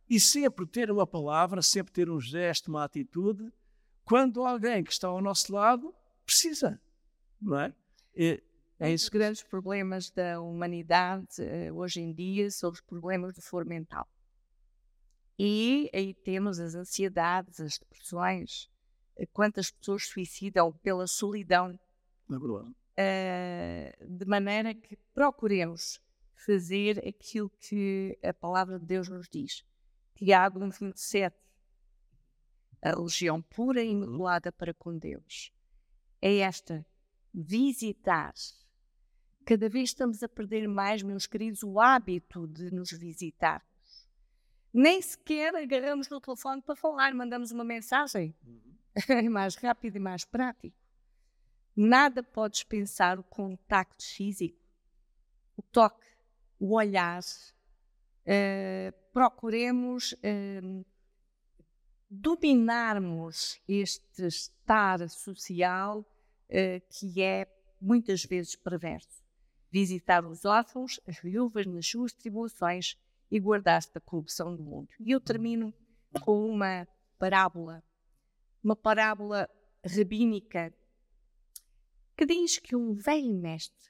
e 0.09 0.19
sempre 0.19 0.67
ter 0.67 0.91
uma 0.91 1.07
palavra, 1.07 1.63
sempre 1.63 1.93
ter 1.93 2.11
um 2.11 2.21
gesto, 2.21 2.69
uma 2.69 2.85
atitude 2.85 3.51
quando 4.05 4.45
alguém 4.45 4.83
que 4.83 4.93
está 4.93 5.09
ao 5.09 5.21
nosso 5.21 5.53
lado 5.53 5.95
precisa, 6.25 6.81
não 7.41 7.59
é? 7.59 7.75
é, 8.17 8.43
é 8.79 8.95
Os 8.95 9.09
grandes 9.09 9.43
problemas 9.43 10.11
da 10.11 10.41
humanidade 10.41 11.27
uh, 11.41 11.75
hoje 11.77 12.01
em 12.01 12.13
dia 12.13 12.51
são 12.51 12.71
os 12.71 12.81
problemas 12.81 13.35
de 13.35 13.41
foro 13.41 13.67
mental. 13.67 14.07
E 15.39 15.91
aí 15.95 16.15
temos 16.15 16.61
as 16.61 16.75
ansiedades, 16.75 17.61
as 17.61 17.79
depressões, 17.79 18.71
uh, 19.17 19.27
quantas 19.33 19.71
pessoas 19.71 20.07
suicidam 20.07 20.73
pela 20.83 21.07
solidão. 21.07 21.79
É 22.31 22.39
verdade. 22.39 22.75
Uh, 22.99 24.19
de 24.19 24.25
maneira 24.27 24.75
que 24.75 24.97
procuremos 25.15 26.01
fazer 26.35 27.07
aquilo 27.07 27.51
que 27.51 28.19
a 28.23 28.33
palavra 28.33 28.79
de 28.79 28.87
Deus 28.87 29.09
nos 29.09 29.29
diz. 29.29 29.65
Tiago 30.15 30.61
27, 30.61 31.37
a 32.83 32.99
legião 32.99 33.43
pura 33.43 33.83
e 33.83 33.91
imaculada 33.91 34.51
para 34.51 34.73
com 34.73 34.97
Deus. 34.97 35.53
É 36.21 36.39
esta, 36.39 36.85
visitar. 37.33 38.35
Cada 39.45 39.69
vez 39.69 39.91
estamos 39.91 40.23
a 40.23 40.29
perder 40.29 40.69
mais, 40.69 41.03
meus 41.03 41.27
queridos, 41.27 41.63
o 41.63 41.81
hábito 41.81 42.47
de 42.47 42.71
nos 42.71 42.91
visitar. 42.91 43.65
Nem 44.73 45.03
sequer 45.03 45.55
agarramos 45.55 46.09
no 46.09 46.21
telefone 46.21 46.63
para 46.63 46.77
falar, 46.77 47.13
mandamos 47.15 47.51
uma 47.51 47.65
mensagem. 47.65 48.35
É 49.09 49.29
mais 49.29 49.55
rápido 49.55 49.97
e 49.97 50.01
mais 50.01 50.25
prático. 50.25 50.77
Nada 51.77 52.25
pode 52.25 52.55
dispensar 52.55 53.21
o 53.21 53.23
contacto 53.23 54.05
físico, 54.05 54.59
o 55.57 55.63
toque, 55.63 56.07
o 56.59 56.75
olhar. 56.75 57.23
Uh, 58.27 58.93
procuremos 59.13 60.13
uh, 60.13 60.85
dominarmos 62.11 63.61
este 63.69 64.27
estar 64.27 65.09
social 65.09 66.01
uh, 66.01 66.83
que 66.91 67.23
é 67.23 67.47
muitas 67.81 68.25
vezes 68.25 68.57
perverso. 68.57 69.23
Visitar 69.71 70.27
os 70.27 70.45
órfãos, 70.45 70.99
as 71.07 71.21
viúvas 71.21 71.65
nas 71.67 71.87
suas 71.87 72.13
tribulações 72.13 72.99
e 73.31 73.39
guardar-se 73.39 73.95
da 73.95 74.01
corrupção 74.01 74.57
do 74.57 74.63
mundo. 74.63 74.89
E 74.99 75.13
eu 75.13 75.21
termino 75.21 75.73
com 76.23 76.45
uma 76.51 76.89
parábola, 77.17 77.83
uma 78.63 78.75
parábola 78.75 79.49
rabínica 79.87 80.75
que 82.17 82.27
diz 82.27 82.59
que 82.59 82.75
um 82.75 82.93
velho 82.93 83.33
mestre 83.33 83.89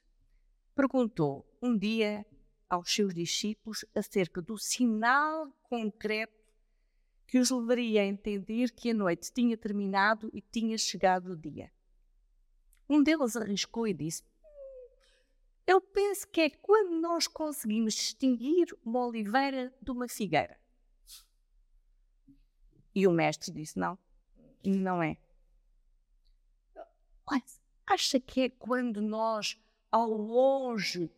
perguntou 0.75 1.47
um 1.63 1.77
dia 1.77 2.25
aos 2.69 2.93
seus 2.93 3.15
discípulos 3.15 3.85
acerca 3.95 4.41
do 4.43 4.59
sinal 4.59 5.51
concreto 5.63 6.40
que 7.31 7.39
os 7.39 7.49
levaria 7.49 8.03
a 8.03 8.07
entender 8.07 8.73
que 8.73 8.91
a 8.91 8.95
noite 8.95 9.33
tinha 9.33 9.57
terminado 9.57 10.29
e 10.35 10.43
tinha 10.43 10.77
chegado 10.77 11.31
o 11.31 11.37
dia. 11.37 11.71
Um 12.89 13.05
deles 13.05 13.37
arriscou 13.37 13.87
e 13.87 13.95
disse: 13.95 14.25
Eu 15.65 15.81
penso 15.81 16.27
que 16.27 16.41
é 16.41 16.51
quando 16.51 17.01
nós 17.01 17.29
conseguimos 17.29 17.95
distinguir 17.95 18.77
uma 18.85 19.07
oliveira 19.07 19.73
de 19.81 19.93
uma 19.93 20.09
figueira. 20.09 20.59
E 22.93 23.07
o 23.07 23.13
mestre 23.13 23.53
disse: 23.53 23.79
Não, 23.79 23.97
não 24.65 25.01
é. 25.01 25.17
Mas 27.31 27.63
acha 27.87 28.19
que 28.19 28.41
é 28.41 28.49
quando 28.51 29.01
nós, 29.01 29.57
ao 29.89 30.11
longe, 30.11 31.09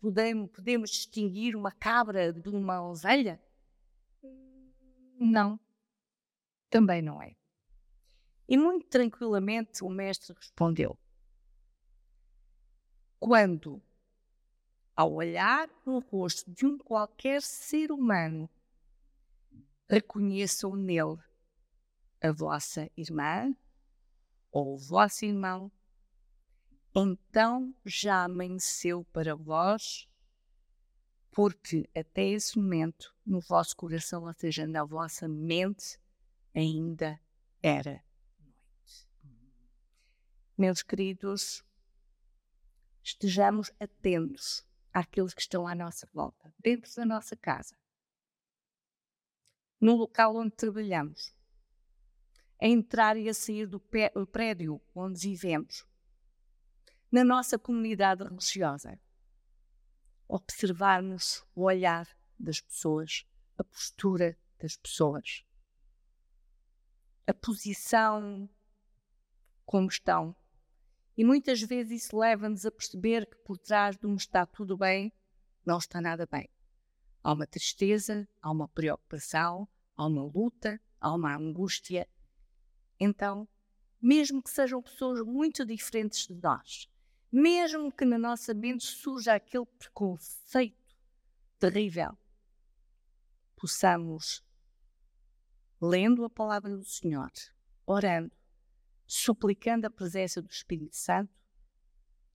podemos, 0.00 0.50
podemos 0.50 0.90
distinguir 0.90 1.54
uma 1.54 1.70
cabra 1.70 2.32
de 2.32 2.48
uma 2.48 2.82
ovelha? 2.82 3.40
Não, 5.22 5.60
também 6.70 7.02
não 7.02 7.22
é. 7.22 7.36
E 8.48 8.56
muito 8.56 8.88
tranquilamente 8.88 9.84
o 9.84 9.90
mestre 9.90 10.34
respondeu: 10.34 10.98
quando, 13.18 13.82
ao 14.96 15.12
olhar 15.12 15.68
no 15.84 15.98
rosto 15.98 16.50
de 16.50 16.64
um 16.64 16.78
qualquer 16.78 17.42
ser 17.42 17.92
humano, 17.92 18.48
reconheçam 19.88 20.74
nele 20.74 21.18
a 22.22 22.32
vossa 22.32 22.90
irmã 22.96 23.54
ou 24.50 24.74
o 24.74 24.78
vosso 24.78 25.26
irmão, 25.26 25.70
então 26.94 27.74
já 27.84 28.24
amanheceu 28.24 29.04
para 29.12 29.36
vós, 29.36 30.08
porque 31.30 31.88
até 31.94 32.26
esse 32.26 32.58
momento, 32.58 33.14
no 33.24 33.40
vosso 33.40 33.76
coração, 33.76 34.24
ou 34.24 34.32
seja, 34.34 34.66
na 34.66 34.84
vossa 34.84 35.28
mente, 35.28 35.98
ainda 36.54 37.20
era 37.62 38.02
noite. 38.38 39.08
Meus 40.58 40.82
queridos, 40.82 41.64
estejamos 43.02 43.70
atentos 43.78 44.66
àqueles 44.92 45.32
que 45.32 45.40
estão 45.40 45.66
à 45.68 45.74
nossa 45.74 46.08
volta, 46.12 46.52
dentro 46.58 46.94
da 46.96 47.06
nossa 47.06 47.36
casa, 47.36 47.76
no 49.80 49.94
local 49.94 50.36
onde 50.36 50.54
trabalhamos, 50.56 51.34
a 52.60 52.66
entrar 52.66 53.16
e 53.16 53.28
a 53.28 53.34
sair 53.34 53.66
do 53.66 53.80
prédio 53.80 54.80
onde 54.94 55.20
vivemos, 55.20 55.86
na 57.10 57.24
nossa 57.24 57.58
comunidade 57.58 58.24
religiosa. 58.24 59.00
Observarmos 60.32 61.44
o 61.56 61.62
olhar 61.64 62.06
das 62.38 62.60
pessoas, 62.60 63.26
a 63.58 63.64
postura 63.64 64.38
das 64.60 64.76
pessoas, 64.76 65.44
a 67.26 67.34
posição 67.34 68.48
como 69.66 69.88
estão 69.88 70.36
e 71.16 71.24
muitas 71.24 71.60
vezes 71.60 72.04
isso 72.04 72.16
leva-nos 72.16 72.64
a 72.64 72.70
perceber 72.70 73.26
que 73.26 73.36
por 73.38 73.58
trás 73.58 73.96
de 73.96 74.06
um 74.06 74.14
está 74.14 74.46
tudo 74.46 74.76
bem, 74.76 75.12
não 75.66 75.78
está 75.78 76.00
nada 76.00 76.26
bem. 76.26 76.48
Há 77.22 77.32
uma 77.32 77.46
tristeza, 77.46 78.26
há 78.40 78.50
uma 78.50 78.68
preocupação, 78.68 79.68
há 79.96 80.06
uma 80.06 80.22
luta, 80.22 80.80
há 81.00 81.12
uma 81.12 81.36
angústia. 81.36 82.08
Então, 82.98 83.48
mesmo 84.00 84.42
que 84.42 84.48
sejam 84.48 84.80
pessoas 84.80 85.20
muito 85.26 85.66
diferentes 85.66 86.26
de 86.26 86.34
nós, 86.34 86.89
mesmo 87.32 87.92
que 87.92 88.04
na 88.04 88.18
nossa 88.18 88.52
mente 88.52 88.84
surja 88.84 89.34
aquele 89.34 89.66
preconceito 89.78 90.96
terrível, 91.58 92.16
possamos, 93.56 94.42
lendo 95.80 96.24
a 96.24 96.30
palavra 96.30 96.76
do 96.76 96.84
Senhor, 96.84 97.30
orando, 97.86 98.32
suplicando 99.06 99.86
a 99.86 99.90
presença 99.90 100.40
do 100.40 100.50
Espírito 100.50 100.96
Santo, 100.96 101.32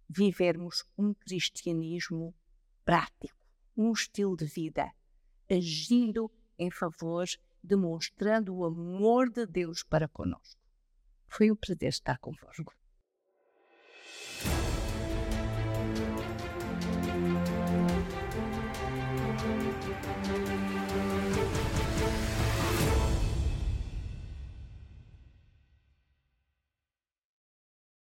vivermos 0.07 0.85
um 0.97 1.13
cristianismo 1.13 2.33
prático, 2.83 3.37
um 3.75 3.91
estilo 3.91 4.37
de 4.37 4.45
vida, 4.45 4.91
agindo 5.49 6.31
em 6.57 6.69
favor, 6.69 7.25
demonstrando 7.63 8.55
o 8.55 8.65
amor 8.65 9.29
de 9.29 9.45
Deus 9.45 9.83
para 9.83 10.07
conosco. 10.07 10.61
Foi 11.27 11.51
um 11.51 11.55
prazer 11.55 11.89
estar 11.89 12.19
convosco. 12.19 12.73